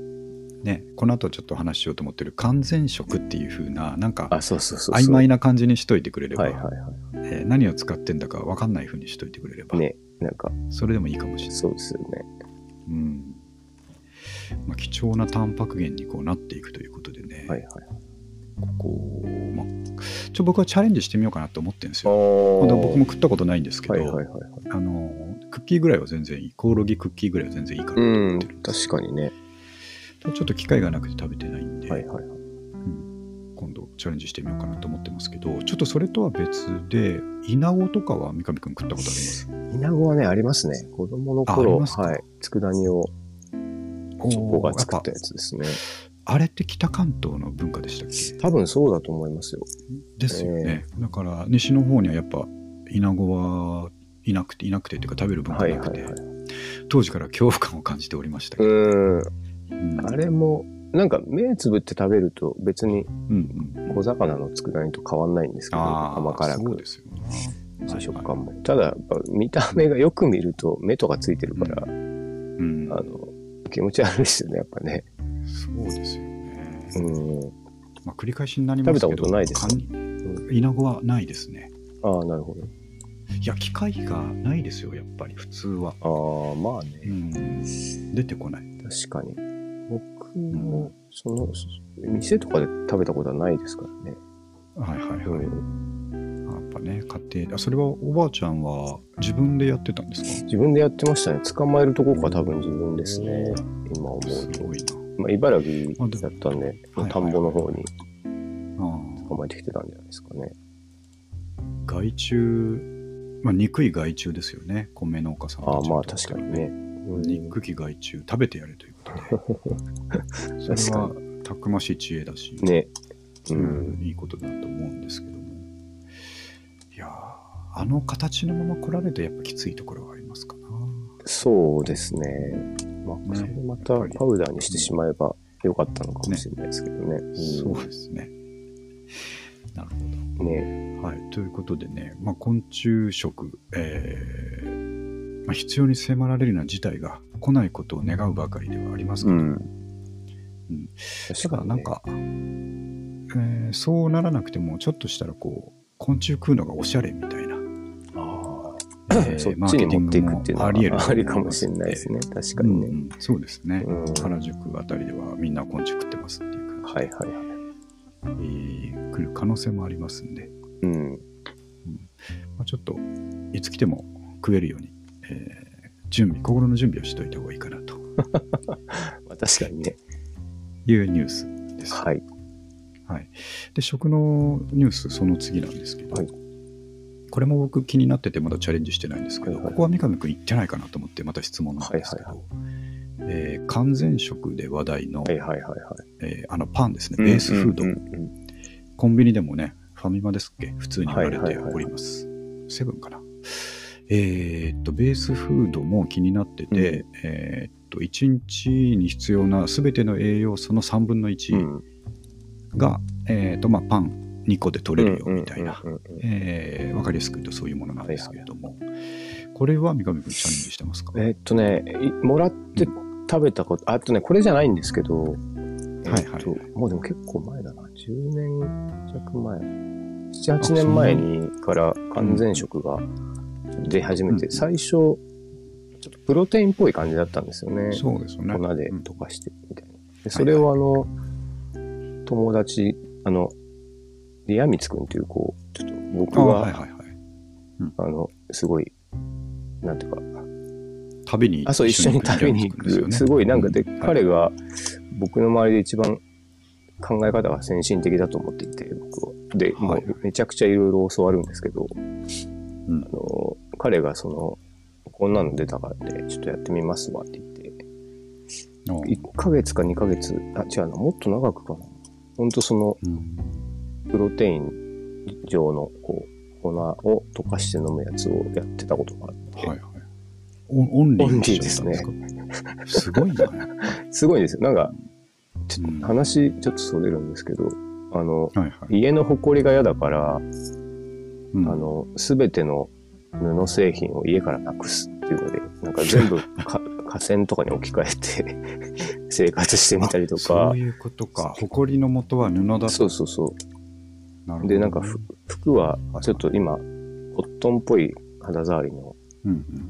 [0.63, 5.09] ね、この後ちょっと話しようと思ってる完全食っていう風ななんかあ、そうそうそうそう。
[5.09, 6.71] 曖昧な感じにしといてくれれば、はいはいは
[7.15, 9.79] えー何を使ってんだか分かんない風にしといてくれれば、い。
[9.79, 9.95] ね。
[10.19, 11.57] なんか、それでもいいかもしれない。
[11.57, 12.25] そうですよね。
[12.89, 13.35] うん
[14.67, 17.69] まあ、貴重なタンパク源にこうなっていくということでね、はいはい。
[18.59, 19.21] ここ、
[19.55, 19.65] まあ、
[20.31, 22.61] ちょ僕はチャレンジしてみようかなと思ってるんですあよ。
[22.61, 24.41] まだ僕もも食ったことないんですけど、はいはいはいはい。
[24.71, 25.11] あの
[25.51, 29.31] クッキーぐらいは全然いいコオロギクッキーぐらいは全然いいかなとうん思ってる確かにね。
[30.21, 32.23] ちょっと機会がなくて食べてないんで、はいはいはい。
[33.55, 39.49] 今度チャレンジしてみようかなと思ってますけどちょっとそれとは別でイナゴとかは三上くん食ったことあります？
[39.73, 40.87] イナゴはね、ありますね。
[40.95, 42.23] 子供の頃、はい。
[42.41, 43.09] 佃煮を、
[44.29, 45.65] そこが作ったやつですね。
[46.25, 48.37] ぱあれって北関東の文化でしたっけ？
[48.39, 49.61] 多分そうだと思いますよ。
[50.17, 52.47] ですよね、だから西の方にはやっぱ
[52.89, 53.89] イナゴは
[54.23, 56.21] いなくていなくてっていうか食べる文化はいなくて、はいはい。
[56.89, 59.17] 当時から恐怖感を感じておりましたけど、うん。
[59.71, 60.05] うん。
[60.05, 63.95] あれも、なんか目つぶって食べると別にうんうん。
[63.95, 67.05] 小魚の佃煮と変わんないんですけど、あ甘辛あそうくですよ
[67.87, 67.99] ね。
[67.99, 68.53] 食感も。
[68.63, 72.89] ただ、やっぱ見た目がよく見ると目とかついてるから、うん。
[72.91, 73.03] あの、
[73.71, 75.03] 気持ち悪いですよね、やっぱね。
[75.45, 77.39] そうですよね、うん。
[78.05, 81.69] まあ、繰り返しになりますけど食べたことないですかカニイナゴはないですね
[82.03, 82.61] ああ、なるほど。
[82.61, 87.09] いや機会がないですよやっぱり普通は、ああ、まあうね。
[87.09, 89.35] ん、出てこない確かに。
[89.89, 91.47] 僕も、その、
[91.97, 94.17] 店とかで食べたことはないですからね。
[94.75, 96.45] はいはいはい、うん。
[96.51, 97.01] やっぱね
[97.31, 100.45] 家庭あそれはおばあちゃんは自分でやってたんですか？
[100.45, 101.39] 自分でやってましたね。
[101.43, 103.53] 捕まえるとこが多分自分ですね。
[103.95, 104.63] 今思すうと。
[104.63, 104.85] ごいな
[105.17, 107.83] まあ、茨城だったんで、はい田んぼの方に
[108.77, 110.51] あ捕まえてきてたんじゃないですかね。
[111.57, 112.35] あ害虫
[113.43, 114.89] まあ憎い害虫ですよね。
[114.93, 116.63] 米農家さんたちああ、まあ確かにね。
[116.63, 117.21] うん。
[117.21, 118.19] 憎き害虫。
[118.19, 119.69] 食べてやれということ
[120.17, 120.75] で。
[120.75, 121.11] それは
[121.43, 122.87] たくましい知恵だし、ね。
[123.51, 124.03] ううんん。
[124.03, 125.43] いいことだと思うんですけども。
[126.93, 127.09] いやー
[127.75, 130.63] あの形のまま来られてやっぱきついところはありますかな。
[131.25, 132.92] そうですね。
[133.03, 137.19] まあ、ねそれまたパウダーにしてしまえばよかったのかもしれないですけどね。
[137.35, 138.29] そうですね
[139.75, 139.89] なる
[140.37, 140.99] ほどね。
[141.01, 149.41] はい、ということでね、まあ、昆虫食、えーまあ、必要に迫られるような事態が来ないことを願うばかりではありますけど、うん。
[149.41, 150.89] うん
[151.27, 151.65] 確かに、ね。
[151.65, 152.53] ただなんか、えー
[153.73, 157.52] そうならなくてもちょっとしたらこう昆虫食うのがおしゃれみたいな、あ
[159.15, 162.19] えあ、ーそっちに持っていくっていうのはありかもしれないですね。
[162.33, 162.87] 確かにね。
[162.87, 167.45] うんうんそうですね、うん原宿あたりではみんな昆虫食ってますっていう感じで、はいはいはい。
[168.25, 170.49] えー来る可能性もありますんで、
[170.81, 171.19] うん。
[172.57, 172.95] まあ、ちょっと
[173.53, 174.03] いつ来ても
[174.37, 174.91] 食えるように、
[175.29, 175.63] えー
[176.09, 177.97] 準備心の準備をしておいた方がいいかなと
[179.27, 179.95] まあ、確かにね。
[180.85, 181.93] いうニュースです。
[181.95, 182.21] はい。
[183.07, 183.27] はい
[183.73, 186.27] で食のニュースその次なんですけど、はい
[187.33, 192.37] これも僕気になっててまだチャレンジしてないんですけど、はいはいここは三上君言ってないかなと思ってまた質問なんですけど、はい
[193.21, 195.75] えー完全食で話題の、はいはいはいはい。
[196.21, 197.17] えーあのパンですね。
[197.25, 197.89] ベースフード、うん。
[197.89, 198.29] うんうん
[198.97, 200.75] コンビニでもねファミマですっけ？
[200.77, 202.29] 普通に売られてはいはいはいおります、
[202.69, 203.19] セブンかな？
[204.11, 211.83] えーっとベースフードも気になってて、えーっと、1日に必要なすべての栄養素の3分のう1ん。
[212.77, 215.95] が、えーとまあ、パン2個で取れるよみたいな、うんうん。
[215.95, 218.75] うんうんえーわかりやすく言うとそういうものなんですけれども、
[219.53, 221.13] これは三上君チャレンジしてますか？
[221.17, 222.85] えーっとね、いもらって
[223.29, 225.27] 食べたこと、ああとね、これじゃないんですけど、は
[226.19, 226.45] いはい。
[226.75, 228.59] もうでも結構前だな、10年
[229.13, 229.59] 弱前。
[229.59, 232.97] 7、8年前にから完全食が
[233.87, 234.51] 出始めて、うん。
[234.51, 235.17] 最初、ちょ
[236.09, 237.91] っとプロテインっぽい感じだったんですよね。
[237.93, 238.55] そうですよね。
[238.57, 239.93] 粉でうん溶かしてみたいな。
[240.23, 241.07] でそれをあの、
[242.25, 243.49] 友達、あの、
[244.47, 246.91] リアミツくんっていう子、ちょっと僕あが、はいはいはい。
[247.97, 248.91] あの、すごい、
[249.81, 250.21] なんていうか、
[251.25, 253.11] 食べにあ、そう、一緒に食べに行く。
[253.11, 253.99] すごい、なんかで、うん。
[253.99, 254.51] 彼が
[255.19, 256.19] 僕の周りで一番
[257.01, 259.33] 考え方が先進的だと思っていて、僕は。
[259.55, 260.03] で、もはい。
[260.03, 262.23] うめちゃくちゃいろいろ教わるんですけど、うん。
[262.87, 264.57] あの、彼がその、
[265.11, 267.73] こんなの出たからで、ちょっとやってみますわって言って、
[268.89, 271.79] あ1ヶ月か2ヶ月、あ、違うな、もっと長くかな。
[272.35, 273.62] ほんとその、うん
[274.13, 274.71] プロテイン
[275.49, 279.79] 状の、こう、粉を溶かして飲むやつをやってたことがあって、はいはい。
[280.69, 281.95] オオンリーですね
[282.85, 283.47] すごいな。
[284.11, 284.61] すごいんですよ。
[284.61, 284.93] なんか、
[285.67, 287.67] ちょ話ちょっとそれるんですけど、
[288.11, 288.99] あの、はいはい。
[288.99, 290.39] 家の埃が嫌だから、
[291.53, 292.89] うんあの、すべての
[293.31, 301.55] 布製品を家からなくすっていうので、なんか全部 か河川とかに置き換えて 生活してみたりとそかう、いうことか。
[301.59, 302.89] 埃の元は布だと。
[302.89, 303.72] そうそうそな
[304.47, 304.67] るほどう。
[304.67, 306.79] で、なんかふ服はちょっと今、コ
[307.43, 309.15] ットンっぽい肌触りの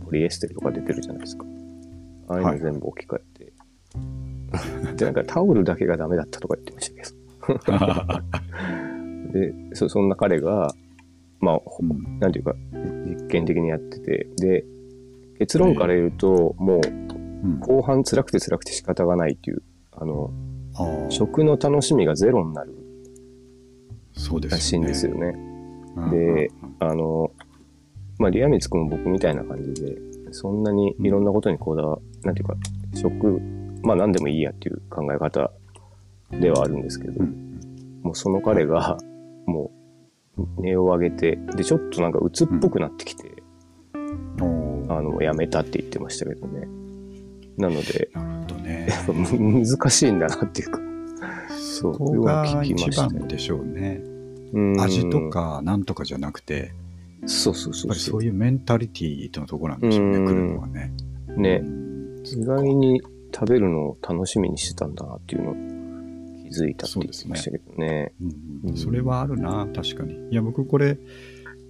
[0.05, 1.45] ポリエステルとか出てるじゃないですか。
[2.29, 3.53] ああいうはいの全部置き換えて。
[4.95, 8.21] で、なんかタオルだけがダメだったとか言ってましたけ
[9.31, 9.33] ど。
[9.39, 10.73] で、そそんな彼が、
[11.39, 12.55] まあ、ほうんなんていうか、
[13.05, 14.65] 実験的にやってて、で、
[15.39, 17.03] 結論から言うと、もう、うん
[17.59, 20.31] 後半辛くて辛くて仕方がないっていう、あの、
[21.09, 22.73] 食の楽しみがゼロになる
[24.13, 24.57] そうですよね。
[24.57, 25.27] らしいんですよね。
[25.27, 25.53] うん
[26.09, 26.49] で、
[26.79, 27.31] あの、
[28.17, 29.95] まあ、リアミツ君も僕みたいな感じで、
[30.31, 32.55] そんなにいろんなことにこだわ、なんていうか、
[32.95, 33.39] 食、
[33.83, 35.51] まあ何でもいいやっていう考え方
[36.31, 37.43] ではあるんですけど、うん
[38.03, 38.97] もうその彼が、
[39.45, 39.71] も
[40.37, 43.31] う、値を上げて、で、ちょっとなんか鬱っぽくなってきて、
[44.41, 46.67] おーあの、やめたって言ってましたけどね。
[47.57, 48.09] なので、
[48.61, 48.87] ね。
[49.13, 50.79] 難しいんだなっていうか、
[51.73, 54.01] そうここが一番でしょうね。
[54.53, 56.73] うん味と、かなんとかじゃなくて、
[57.25, 60.93] そうそうそうそやっぱりそういうメンタリティのところなんでしょうね、うん来るのはね。
[61.29, 61.41] う。
[61.41, 63.01] ねう、ん意外に
[63.33, 65.53] 食べるのを楽しみにしてたんだなっていうのを
[66.43, 68.13] 気づいたって言ってましたけどね。
[68.21, 70.13] うんうんそれはあるな、確かに。
[70.31, 70.97] いや、僕これ、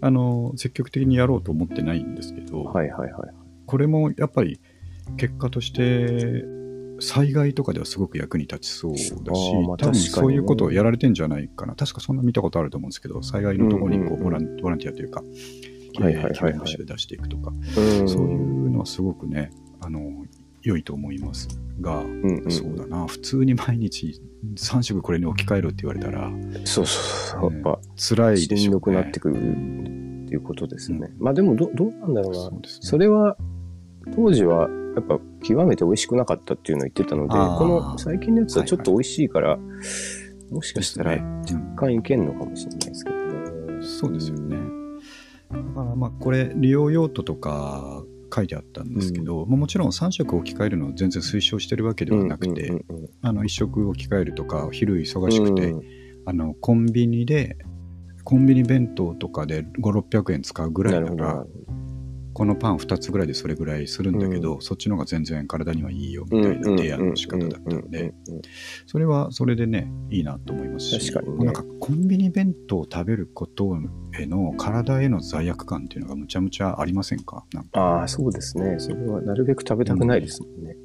[0.02, 3.34] あの、積極的にやろうと思ってないんですけど、はいはいはい。
[3.66, 4.60] これもやっぱり
[5.18, 6.46] 結果として、
[7.00, 11.76] 災害とかではすごく役に立ちそうだし、まあ多分そういうことをやられてんじゃないかな。
[11.76, 15.24] 確かそんな見たことあると思うんですけど、災害のところにこうんうんうんうボランティアというか、
[16.00, 19.52] はいはいは出していくとか、うんそういうのはすごくね、
[19.82, 20.26] あの、
[20.64, 21.48] 良いと思います
[21.82, 24.20] が、うんうん、そうだな、普通に毎日
[24.56, 26.32] 3食これに置き換えろって言われたら、
[26.66, 27.54] そうそうそう。
[27.54, 28.62] やっぱ、辛いでしょうね。
[28.62, 31.12] しんどくなってくるっていうことですね。
[31.20, 32.40] まあでもど、どうなんだろうな。
[32.40, 33.38] そねそれは、
[34.16, 39.58] 当時は、やっぱ、極めて美味しくなかったっていうのを言ってたので、この最近のやつはちょっと美味しいから、
[40.52, 43.24] もしかしたら若干いけんのかもしれないですけどね。
[43.82, 44.58] そうですよね。
[45.52, 48.04] だからまあこれ利用用途とか
[48.34, 55.82] 書いてあったんですけど、まあもちろん3食置き換えるのを全然推奨してるわけではなくて、うんうんうんあの1食置き換えるとか昼忙しくて、うん
[56.26, 57.58] あのコンビニで
[58.24, 61.50] コンビニ弁当とかで5600円使うぐらいならる
[62.34, 68.14] このパン2つぐらいでそれぐらいするんだけど、そっちの方が全然体にはいいよみたいな提案の仕方だったのでうんうん。
[68.28, 68.42] うんうん
[68.86, 70.88] それはそれでねいいなと思います。
[71.00, 71.46] し確かにね。
[71.46, 73.78] なんかコンビニ弁当を食べること
[74.20, 77.46] への体への罪悪感っていうのがむちゃむちゃありませんか？
[77.54, 77.80] なんか。
[77.80, 78.76] ああ、そうですね。
[78.80, 80.76] それはなるべく食べたくないですもんね。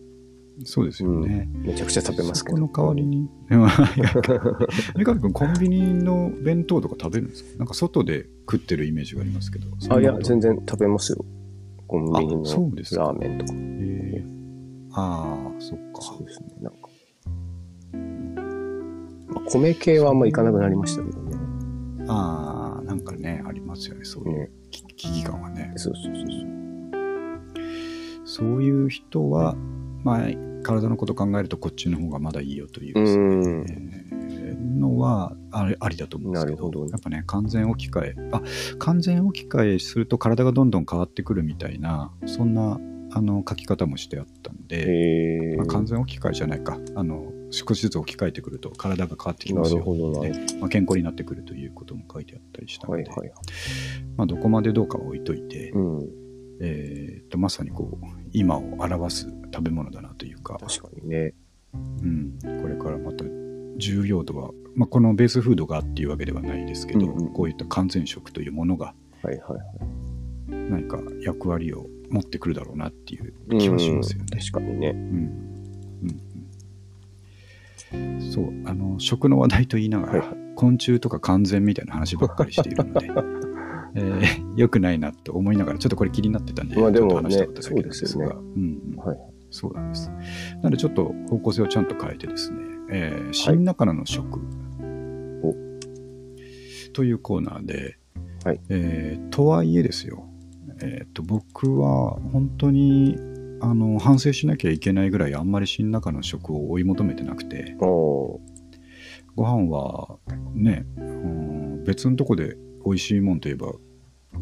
[0.65, 2.57] そうですよね、めちゃくちゃ食べますけど。
[2.57, 3.29] そこの代わりに、
[4.97, 7.59] 三上君コンビニの弁当とか食べるんですか？
[7.59, 9.67] なんか外で食ってるイメージがありますけど。
[9.95, 11.25] あ、いや、全然然食べますよ。
[11.89, 13.53] コンビニのあそうですかラーメンとか。
[13.57, 14.25] え
[14.93, 16.49] ああそっかそうですね。
[16.61, 16.89] なんか。
[19.29, 21.37] まあ、米系はあんま行かなくなりましたけどね。
[22.09, 26.59] ああなんかねありますよねそういうね危危機感はねそうそうそうそう。
[28.25, 29.55] そういう人は、
[30.05, 30.29] まあ、
[30.63, 33.17] 体のこと考えるとこっちの方がまだいいよといううです
[33.69, 33.98] ね、
[34.79, 38.43] のはあれありだと思うんですけどやっぱね完全置き換えあ
[38.79, 46.79] 完全置き換えすると体がどんどん変わってくるみたいなそんなあの書き方もしてあったんで、まあ、完全置き換えじゃないか。
[46.95, 49.83] あの少しずつ置き換えてくると体が変わってきますよ。
[50.21, 53.33] でまあ、健康になってくるということも書いてあったりしたので、はいはい。
[54.19, 56.09] まあ、どこまでどうかは置いといて、うん。
[56.61, 61.35] えーとまさにこう今を表す食べ物だなというか、確かにね。
[61.75, 63.25] うん、これからまた
[63.79, 68.95] 重要度は、まあ、このベースフードがっていうわけではないですけど、うんうんこういった完全食というものが。
[70.49, 74.27] 何か役割を持ってくるだろうなっていう気はしますよね。
[74.39, 74.89] 確かにね。
[74.91, 74.97] うん
[77.93, 83.07] うんうん、そうあの食の話題と言いながら、はいは昆虫とか完全みたいな話ばっかりしているので、
[83.95, 89.19] えー、よくないなと思いながらちょっとこれ気になってたんで、まあでもねちょっと話したかっただけですがそうですうんうんはい
[89.51, 90.11] そうなんです。
[90.57, 92.59] なのでちょっと方向性をちゃんと変えてですね、
[92.91, 94.41] えー新中野の食、
[95.43, 95.55] お
[96.93, 97.99] というコーナーで、
[98.45, 98.61] はい。
[98.69, 100.25] えーとはいえですよ、
[100.81, 103.17] えーと僕は本当に
[103.61, 108.41] あの反省しなきゃいけないぐらいあんまり新中野食を追い求めてなくてお
[109.35, 110.19] ご飯は
[110.55, 113.73] ね、うん別のとこで美味しいもんといえば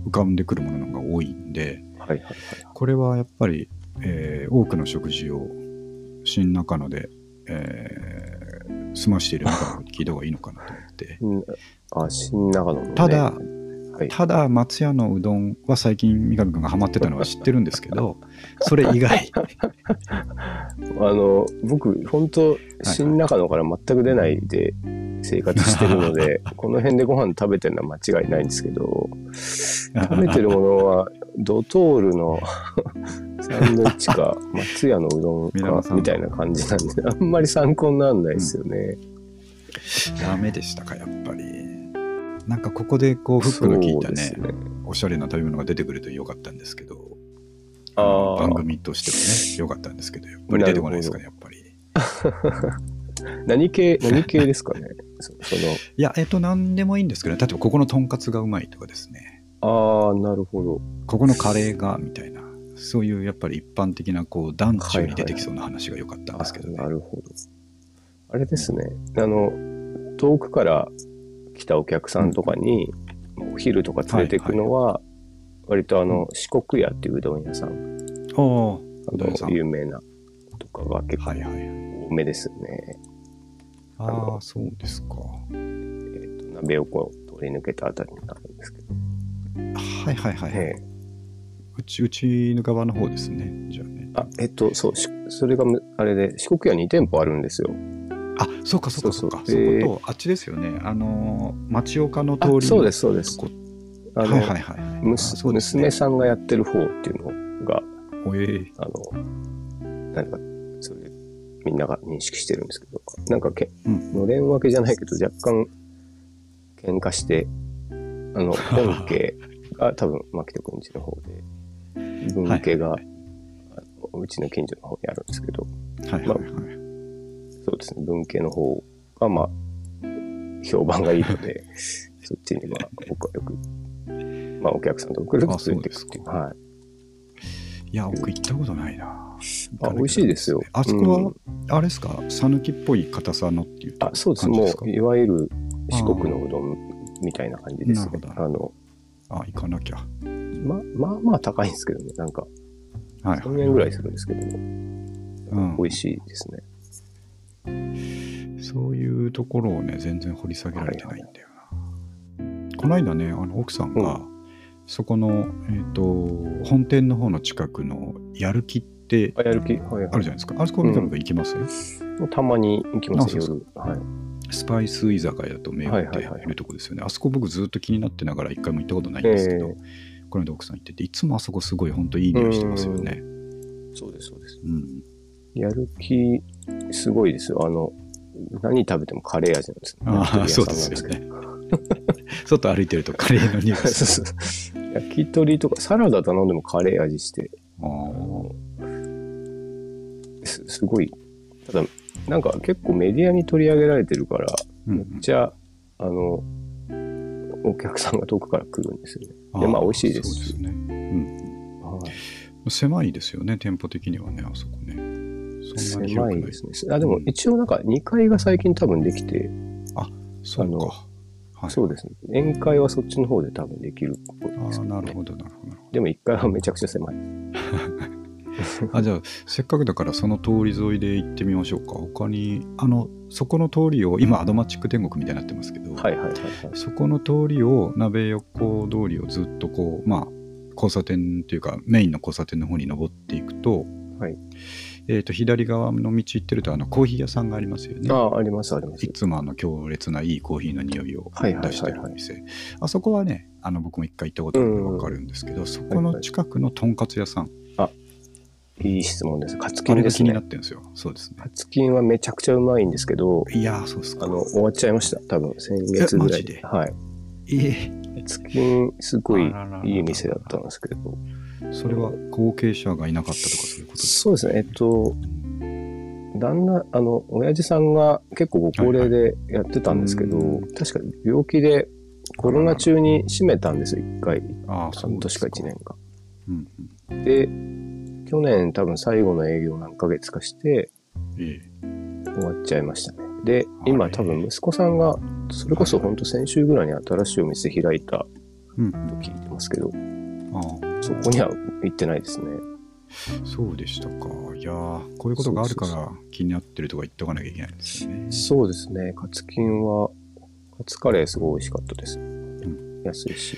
[0.06, 2.34] 浮かんでくるものが多いんでーはいはいはい。
[2.74, 3.68] これはやっぱり、
[4.02, 5.48] えー多くの食事を
[6.24, 7.08] 新中野で、
[7.48, 8.25] えー
[8.96, 11.18] 済ましている中で聞いた方がいいのかなと思って。
[11.20, 11.44] うん。
[11.92, 12.94] あ、新長野の、ね。
[12.94, 13.32] ただ
[13.96, 14.08] はい。
[14.08, 18.18] ただ松屋のうどんは最近三上君がハマってたのは知ってるんですけど
[18.60, 19.30] それ以外。
[20.12, 24.74] あの、僕、本当新中野から全く出ないで
[25.22, 32.40] 生活してるので、 この辺でご飯食べてるのは間違いないんですけど、食べてるものは、ドトールの
[33.40, 38.96] サンドイッチか、松屋のうどんかみたいな感じなんで、あんまり参考にならないですよね。
[40.20, 41.44] ダメでしたかやっぱり。
[42.46, 44.54] なんかここでこうフックの効いたねね。
[44.84, 47.16] おしゃれな食べ物が出てくるとよかったんですけど。
[47.96, 48.40] あー。
[48.40, 49.16] 番組としても
[49.56, 51.56] ねよかったんですけどやっぱり出てこないですかねやっぱり。
[53.46, 54.88] 何系、何系ですかね？
[55.20, 59.25] そその、いやえっと何でもいいんですけど例えばここのとんかつがうまいとかですね
[59.66, 60.80] ああ、なるほど。
[61.06, 67.22] ここのカレーがみたいなそういうやっぱり一般的なこう団中に出てきそうな話が良かったんですけどね、あなるほど。
[68.28, 68.84] あれですね。
[69.16, 69.50] あの、
[70.18, 70.88] 遠くから
[71.54, 72.92] 来たお客さんとかに、
[73.54, 75.00] お昼とか連れてくのは、
[75.66, 77.96] 割とあの、四国屋っていううどん屋さん、
[78.36, 80.00] おあうどん有名な
[80.58, 82.98] とかが結構はいはい多めですね。
[83.98, 85.16] ああそうですか
[85.52, 89.05] えっ、と、鍋をこう通り抜けたあたりになるんですけど。
[90.04, 90.82] はいはいはい、ええ。
[91.78, 93.52] うちうちの側の方ですね。
[93.70, 94.10] じゃあね。
[94.14, 97.70] あ、えっと、そう、しそれがむあれで、四国屋2店舗あるんですよ。
[98.38, 100.10] あそうかそうかそうかそうそうそこと。
[100.10, 100.78] あっちですよね。
[100.82, 103.36] あのー町岡の通りのあそうです、そうです。
[103.36, 103.48] こ
[104.14, 105.02] あの、はいはいはいはい。
[105.02, 105.82] むあすそうですね。
[105.82, 107.82] 娘さんがやってる方っていうのが、
[108.26, 110.38] おえーあの、なんか、
[110.80, 111.10] それ、
[111.64, 114.14] みんなが認識してるんですけど、なんかけ、うん。
[114.14, 115.66] のれん分けじゃないけど、若干、
[116.82, 117.46] 喧嘩して、
[118.36, 119.34] あの、 本家
[119.78, 122.94] が多分、牧田くんちの方で、文家が、
[124.12, 125.66] うちの近所の方にあるんですけど、
[126.02, 126.40] はいはいはい、
[127.64, 128.82] そうですね、文系の方
[129.18, 129.50] が、まあ、
[130.62, 131.64] 評判がいいので、
[132.22, 133.54] そっちには僕はよく、
[134.62, 136.24] まあ、お客さんとくるくる連れていくっていう。
[136.24, 136.56] はい。
[137.92, 139.38] いや僕行ったことないな。
[139.82, 140.60] あ美味しいですよ。
[140.72, 141.34] あそこは、うん。
[141.68, 142.20] あれですか？
[142.28, 144.48] 讃岐っぽい硬さのっていうあ、そうです。
[144.48, 145.50] もう、いわゆる
[145.90, 146.85] 四国のうどん
[147.22, 148.72] みたいな感じですねあの、
[149.28, 150.06] あ行かなきゃ
[150.64, 152.12] ま、まあまあ高いんですけどね。
[152.16, 152.42] なんか、
[153.22, 156.62] はい1000円ぐらいするんですけども、うん美味しいですね。
[158.62, 162.76] そういうところをね、全然掘り下げられてないんだよな。
[162.76, 164.20] この間ね、あの奥さんが、う
[164.86, 166.02] そこの、えっ、と、
[166.64, 169.74] 本店の方の近くのやる気ってあ、やる気？
[169.74, 170.08] はいはい。
[170.12, 170.54] あるじゃないですか。
[170.58, 171.56] あそこ見たのが行きます、
[172.18, 173.66] もうたまに行きます夜。
[173.74, 174.25] はい。
[174.50, 177.02] スパイス居酒屋と銘打っているとこですよね。
[177.04, 179.76] あそこ僕ずっと気になってながら一回も行ったことないんですけど、え
[180.30, 183.22] この間奥さん行ってて、いつもあそこすごい本当いい匂いしてますよね。
[183.94, 184.60] そうです、そうです。
[184.64, 185.02] うん。
[185.54, 186.42] やる気、
[186.92, 187.64] すごいですよ。
[187.64, 187.92] あの、
[188.62, 190.02] 何食べてもカレー味なんですね。
[190.06, 191.26] ああ、そうですよね。
[192.46, 193.78] 外歩いてるとカレーの匂い
[194.94, 198.66] 焼き鳥とかサラダ頼んでもカレー味して、あー
[200.44, 201.12] すすごい。
[201.66, 201.84] ただ、
[202.28, 204.46] なんか結構メディアに取り上げられてるから、
[204.88, 205.52] うんめっちゃ、
[205.98, 206.42] あの、
[207.64, 209.34] お客さんが遠くから来るんですよね。
[209.60, 210.68] でまあ美味しいですそうですね。
[210.68, 211.80] うん。
[211.82, 211.98] は
[212.66, 214.94] い、狭いですよね、店舗的にはね、あそこね。
[215.76, 216.12] そんなに。
[216.14, 216.94] 狭いですね。
[216.94, 219.50] あ、でも一応なんか2階が最近多分できて、
[220.42, 221.06] そうあのか。
[221.54, 222.12] はい、そうですね。
[222.28, 225.00] 宴会はそっちの方で多分できるっぽいああ、ですけど、ね。
[225.00, 225.76] なるほど、なるほど。
[225.90, 227.16] でも1階はめちゃくちゃ狭い。
[228.92, 231.94] あじゃあせっかくだからその通り沿いで行ってみましょうか。
[231.94, 236.34] 他にあのそこの通りを今アドマチック天国みたいになってますけど、はいはいはいはい。
[236.74, 240.28] そこの通りを鍋横通りをずっとこうまあ
[240.74, 243.86] 交差点というかメインの交差点の方に登っていくと,、
[244.18, 244.36] はい。
[245.08, 248.08] えー、と左側の道行ってるとあのコーヒー屋さんがありますよね。
[248.10, 249.06] ああ、ありますあります。
[249.06, 249.12] い。
[249.12, 251.70] つもあの強烈ないいコーヒーの匂いをはいはいはいはい。
[251.70, 252.44] 出してるお店。
[252.80, 257.50] あそこはねあの僕も一回行ったことあるんで分かるんですけど、そこの近くのとんかつ屋さん、いい
[258.80, 259.56] 質問です。
[259.56, 260.42] カツあキンですねれが気になっ。
[260.44, 265.20] てるんですよそうですねカツキンはめちゃくちゃうまいんですけど、いやーそうですかあの、終わっちゃいました。
[265.28, 266.60] 多分、先月ぐらいで。
[266.62, 266.94] はい。
[267.52, 269.52] えカツキン、すごい
[269.84, 270.96] いい店だったんですけど。
[271.62, 274.52] えそれは後継者がいなかったとかそういうことですそうですね。
[274.56, 275.14] えっと、
[276.38, 281.88] 旦那、あの、親父さんが結構ご高齢でやってたんですけど、はいはい確か病気で
[282.36, 284.42] コロナ中に閉めたんですよ、一回。
[284.66, 285.96] ああそう半年か一年か。
[286.48, 286.68] うん
[287.10, 287.48] うんで、
[288.26, 290.90] 去年多分最後の営業何ヶ月かして
[291.38, 291.60] え
[292.24, 293.18] 終わっちゃいましたね。
[293.44, 295.16] で、今多分息子さんが、
[295.50, 298.26] それこそ本当先週ぐらいに新しいお店開いたと
[298.76, 299.90] 聞いてますけど、
[301.00, 301.48] そこには
[301.82, 302.46] 行ってないですね。
[303.44, 304.28] そうでしたか。
[304.56, 308.32] いやーこういうことがあるから気になってるとか言っとかなきゃいけないんですよね。
[308.32, 309.12] そうですね。
[309.14, 310.10] カツキンは、
[310.76, 312.18] カツカレーすごい美味しかったです。
[312.18, 313.02] ん。
[313.04, 313.56] 安いし。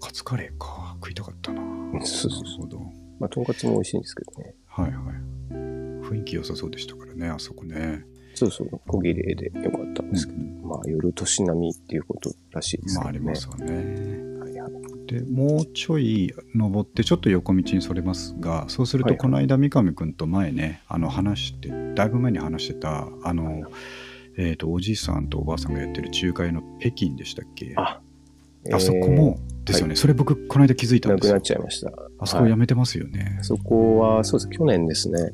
[0.00, 0.96] カツカレーか。
[0.96, 1.62] 食いたかったな。
[2.04, 2.66] そうそうそう。
[2.66, 4.54] なるほどまあ、とんかつも美味しいんですけどね。
[4.66, 4.94] はいはい。
[6.02, 8.04] 雰囲気良さそうでしたからねあそこね。
[8.34, 13.08] そうそう、小切れでよかったんですけど、うんまあ、夜年並みっていうことらしいですまあ。
[13.08, 13.66] ありますわね。
[14.40, 15.06] はいはい。
[15.06, 19.18] でもうちょい登ってちょっと横道にそれますがそうするはいはい。
[19.18, 23.72] とこの間三上君と前ねあの話してだいぶ前に話してたあの、はい
[24.38, 27.74] えー、とおじいさんとおばあさんがやってる仲介の北京でしたっけ？
[27.76, 28.00] あ、
[28.72, 31.34] あそこもですよね、それ僕この間気づいたんですよ。
[31.34, 31.92] なくなっちゃいました。
[32.18, 34.48] あそこやめてますよね、そこは、そうです。
[34.48, 35.32] 去年ですね。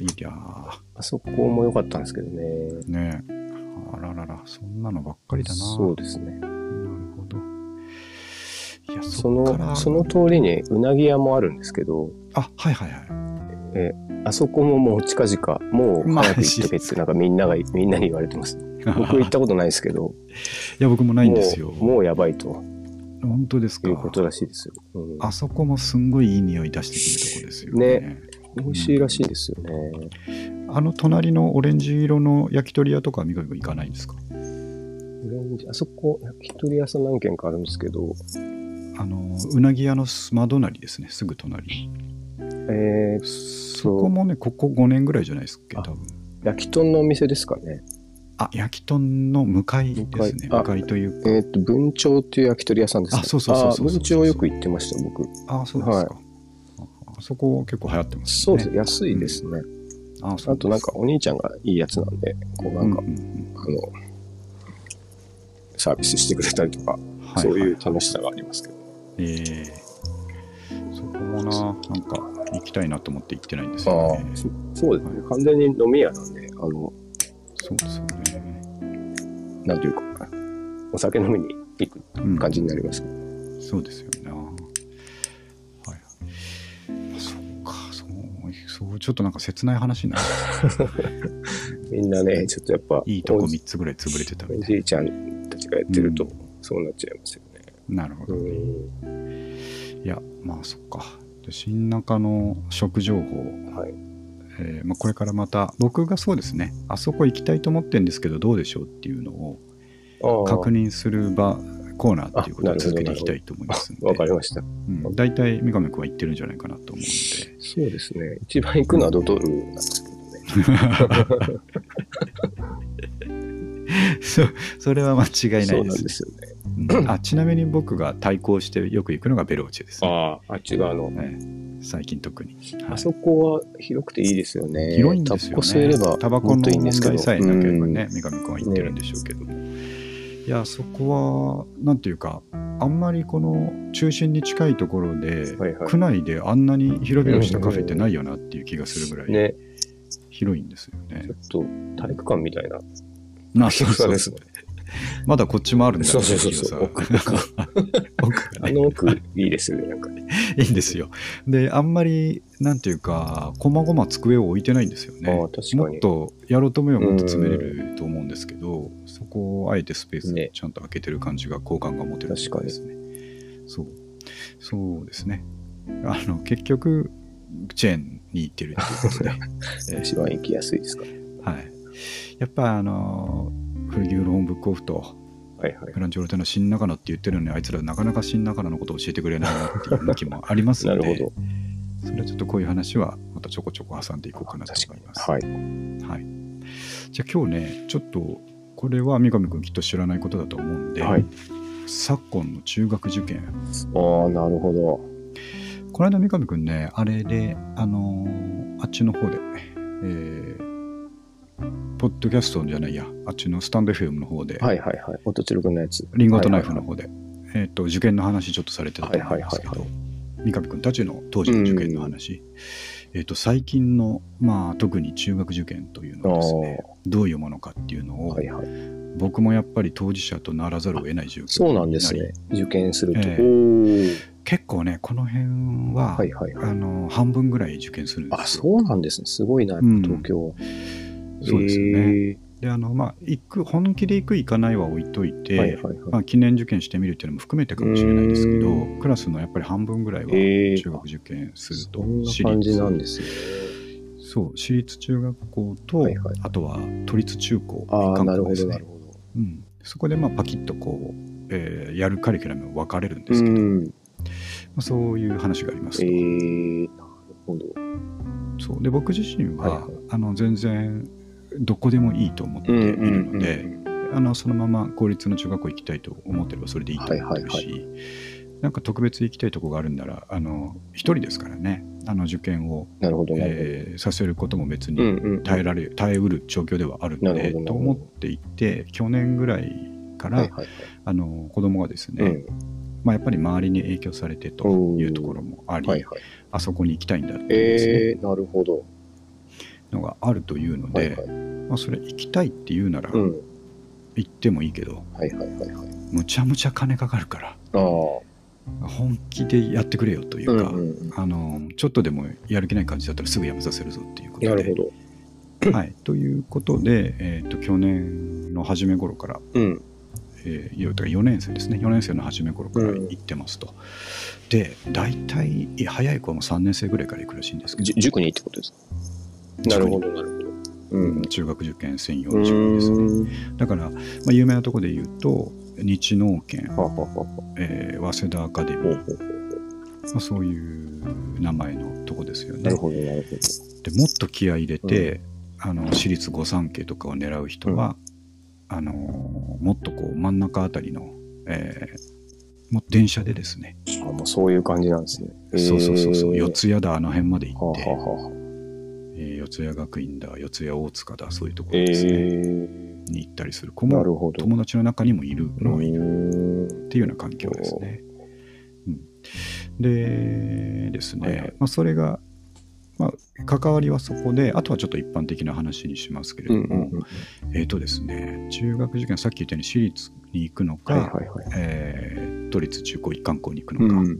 [0.00, 0.90] い、やー。
[0.94, 2.42] あそこも良かったんですけどね。
[2.86, 3.22] ね。
[3.28, 3.32] え
[3.92, 4.40] あららら。
[4.44, 5.56] そんなのばっかりだな。
[5.56, 6.32] そうですね。
[6.38, 6.54] なる
[7.16, 7.38] ほど。
[8.92, 14.10] いやその、その通りにうなぎ屋もあるんですけど、あはいはいはい。
[14.24, 18.58] あそこももう近々、もう早く行っとけってなんかみんなが、みんなに言われてます。
[18.84, 20.14] 僕行ったことないですけど、
[20.80, 21.70] いや僕もないんですよ。
[21.70, 22.62] もうもうやばいと
[23.22, 23.88] 本当ですか？
[23.88, 24.74] いうことらしいですよ。
[24.94, 28.00] うんあそこもすんごいいい匂い出してくるとこですよね。
[28.00, 28.20] ね
[28.56, 29.70] 美味しいらしいですよね。
[30.68, 34.14] あの隣のオレンジ色の焼き鳥屋とかは三上君行かないんですか？
[34.30, 38.14] オレンジあそこ、焼き鳥屋さん何軒かあるんですけど、
[38.98, 41.90] あの、うなぎ屋の真隣ですね、すぐ隣。
[42.40, 46.00] えー、そこもね、ここ5年ぐらいじゃないですっけ、あ多分。
[46.44, 47.82] 焼き豚のお店ですかね。
[48.44, 50.48] あ、焼き豚の向かいですね。
[50.48, 51.30] 向かいというか。
[51.30, 53.22] えっ、と、文鳥っていう焼き鳥屋さんですね。
[53.22, 55.28] あそうそうそうそうそうあ文鳥よく行ってました、僕。
[55.46, 56.14] あ、そうですか。
[56.78, 56.82] あ
[57.18, 58.44] あそこ結構流行ってますね。
[58.44, 59.60] そうです、安いですね。
[60.22, 63.92] あそうあとなんかお兄ちゃんがいいやつなんで、こうなんか、うんうんうんあの、
[65.76, 68.74] サービスしてくれたりとか、はいそういうはい楽しさがありますけど。
[69.18, 69.64] ええ
[70.94, 72.16] そこもな、なんか
[72.52, 74.30] 行きたいなと思って行ってないんですあよね。
[74.32, 75.22] あ、そそうですね。
[75.28, 76.92] 完全に飲み屋なんで、あの、
[77.56, 78.10] そうですよね。
[79.64, 80.28] なんていうか、
[80.92, 83.02] お酒飲みに行くうん感じになります。
[83.60, 84.30] そうですよね。
[84.30, 85.98] はい。
[87.16, 88.08] あそうか、そう、
[88.66, 90.22] そう、ちょっとなんか切ない話になる。
[91.92, 96.28] みんなね、ちょっとやっぱ、いいとこおじ3つぐらい潰れてたおみたいじいちゃんたちがやってるとう、
[96.62, 97.60] そうなっちゃいますよね。
[97.88, 98.02] な。
[98.02, 98.34] なるほど。
[98.36, 99.60] うん。
[100.04, 101.04] いや、まあそっか。
[101.44, 103.20] で新中の食情報、
[103.78, 104.09] はい。
[104.60, 111.58] えーまあ、これからまた僕がそうですねあそこ行きたいと思ってるんですけどどうでしょうっていうのを確認する場
[111.96, 114.62] コーナーっていうことを続けていきたいと思いますわかりました。
[114.62, 117.06] うん、大体三上君は行ってるんじゃないかなと思うので
[117.58, 118.38] そうですね。
[118.42, 120.80] 一番行くのはドトールなんですけどね。
[124.22, 124.42] そ
[124.78, 126.49] それは間違いそないですうなんですよね。
[126.76, 127.10] うん。
[127.10, 130.08] あちなみに僕が対抗してよく行くのがベローチェです、ね。
[130.08, 131.12] ああ、あっち側の。
[131.16, 131.60] ええ。
[131.82, 132.92] 最近特に、はい。
[132.92, 134.94] あそこは広くていいですよね。
[134.96, 137.14] 広いんですよタバコ吸えればねタバコのもっといいんですけど。
[137.14, 138.10] 問題さえなければねうん。
[138.10, 139.44] 三上君は言ってるんでしょうけど。
[139.44, 141.08] も、いやそこ
[141.58, 145.88] はなんていうかあんまりこの中心に近いところで、はいはい。
[145.88, 149.54] 区内であんなに広々したカフェってないよなっていう気がするぐらいね、
[150.30, 151.28] 広いんですよね。
[151.48, 151.64] ちょっ
[151.96, 152.78] と体育館みたいな
[153.54, 154.36] なそうそう広さですね。
[155.26, 156.84] まだこっちもあるんだそうそうそうそう。
[156.84, 157.20] 奥がね。
[158.60, 160.10] あの奥いいですよね、なんか。
[160.10, 161.10] いいんですよ。
[161.46, 165.32] であんまりなんていうかこまごま机を置いてないんですよね。
[165.32, 170.50] もっとやろうと思えばもっと詰めれると思うんですけど、そこをあえてスペースね。
[170.52, 172.94] ちゃんと開けてる感じが好感が持てるというですね。
[173.66, 173.86] そう。
[174.58, 175.44] そうですね。
[176.04, 177.10] あの結局
[177.74, 179.30] チェーンに行ってるっていうことで、
[179.92, 180.00] えー。
[180.00, 181.04] 一番行きやすいですか。
[181.42, 181.72] はい。
[182.38, 185.16] やっぱあのー、古着売る本ブックオフと
[185.58, 185.92] はいはい。
[185.92, 191.32] グランジョルテの新中野って言ってるのにあいつらなかなか新中野のことを教えてくれないなっていう向きもありますなのでるほど。
[192.06, 195.30] それはちょっとこういう話はまたちょこちょこ挟んでいこうかなと思います。
[195.30, 195.42] はい。
[195.42, 196.26] はい。
[197.10, 198.40] じゃあ今日ね、ちょっと
[198.76, 201.24] これは三上君きっと知らないことだと思うんで、はい
[201.86, 203.42] 昨今の中学受験。
[203.94, 205.00] ああ、なるほど。
[205.92, 209.38] この間三上君ね、あれで、あのーあっちの方で、
[210.04, 210.69] えー
[212.00, 215.20] ポッドキャストじゃないや、あっちのスタンド FM の方で、はいはいはい。
[215.26, 216.08] おとちろくんのやつ。
[216.14, 217.10] リンゴとナイフの方で、
[217.54, 219.88] えっ、と、受験の話ちょっとされてたと思いますけど、はいはい
[220.42, 222.42] 三上君たちの当時の受験の話、
[223.12, 228.66] えっ、と、最近の、まあ、特に中学受験というのはですね、どういうものかっていうのを、はいはい。
[229.18, 232.62] 僕もやっぱり当事者とならざるを得ない状況そうなんですねり。
[232.62, 233.20] 受験すると。
[233.20, 236.70] えー結構ね、この辺は、はいはいはい。
[236.70, 238.62] あの半分ぐらい受験するんであ、すよ。
[238.62, 239.26] そうなんですね。
[239.26, 240.54] すごいな、うん東京。
[241.42, 242.30] そうですよね。
[242.30, 245.96] えで、あの、まあ、行く、本気で行く、行かないは置いといて、えはいはいはい。
[246.12, 253.26] まあ、記念受験してみるっていうのも含めてかもしれないですけどう、クラスのやっぱり半分ぐらいはええ中学受験すると、そんな感じなんですね。
[254.18, 258.84] そう、私立中学校と、はいはいあとは都立中高、ああ、一貫なるほど、校ですね。
[259.36, 263.92] うん、そこでまあパキッとこう、えーやるカリキュラム分かれるんでうすけど、まん。
[264.76, 266.12] あ、そういう話がありますえと。
[266.12, 267.04] ー、なる
[267.46, 267.64] ほど。
[268.58, 271.08] そうで僕自身は、はいはいあの全然
[271.58, 273.66] どこでもいいと思っているので、
[274.12, 285.02] あのそのまま公立の中学校行きたいと思ってればそれでいいと思ってるし、はいなんか特別行きたいとこがあるんならあの一人ですからねあの受験を、えーさせることも別ほど。
[285.02, 285.42] にうんうん。
[285.42, 289.74] 耐えられる、耐えうる状況ではあるのでと思っていて去年ぐらい
[290.16, 290.68] から、はいはいはい。
[291.04, 292.46] あの子供がですね、うん。
[293.04, 296.20] まあ、やっぱり周りに影響されてというところもあり、はいはい。
[296.50, 298.84] あそこに行きたいんだってね、えー、なるほど。
[299.92, 301.28] のがあるというので、はいはい。
[301.68, 303.36] まあ、それ行きたいっていうならうん。
[304.16, 305.88] 行ってもいいけど、はいはいはいはい。
[306.12, 308.20] むちゃむちゃ金かかるからああ。
[308.86, 314.48] 本気でやってくれよというか、うんうんうんあのちょっとでもやる気ない感じだったらすぐ辞めさせるぞっていうことで。
[314.48, 315.72] なるほど。
[315.72, 319.82] はい、ということで、えー、と去年の初め頃から、うん。
[320.44, 323.74] えー、いやだから4年生ですね4年生の初め頃から行ってますと。
[324.48, 328.78] で大体早い子はもう3年生ぐらいから行くらしいんですけどじ塾にってことですか？
[329.66, 330.98] なるほど、なるほど。
[330.98, 331.22] うん。
[331.22, 333.30] 中学受験専用うの塾ですね。
[333.56, 333.96] だから、ま
[334.28, 337.26] あ、有名なところで言うと、日農研、はははは。
[337.58, 339.30] えー早稲田アカデミー、ほうほうほう
[340.12, 342.62] まあ、そういう名前のとこですよね。
[342.62, 343.36] なるほど、なるほ
[343.82, 345.20] でもっと気合い入れて、
[345.58, 347.96] あの私立御三家とかを狙う人は、
[348.68, 351.10] あのもっとこう真ん中あたりの、
[351.46, 352.20] えー
[352.72, 354.10] もう電車でですね、ど。
[354.10, 355.28] あ、もうそういう感じなんですね。
[355.56, 358.39] そうそうそうそう、えー四谷だ、あの辺まで行はって、あはあはあ。
[359.20, 364.42] えー四谷学院だ、四谷大塚だ、そういうとこえろですね、ー、に行ったりする子も、なるほど。
[364.42, 368.02] 友達の中にもいるのはいるうーんっていうような環境ですね。
[368.86, 369.00] うん、
[369.78, 372.18] でですね、はいはいまあ、それが、
[372.98, 376.90] まあ、関わりはそこで、あとはちょっと一般的な話にしますけれども。
[377.54, 381.12] えっ、とですね、中学受験、さっき言ったように私立に行くのか。
[381.56, 384.18] えー都立中高一貫校に行くのか、うん。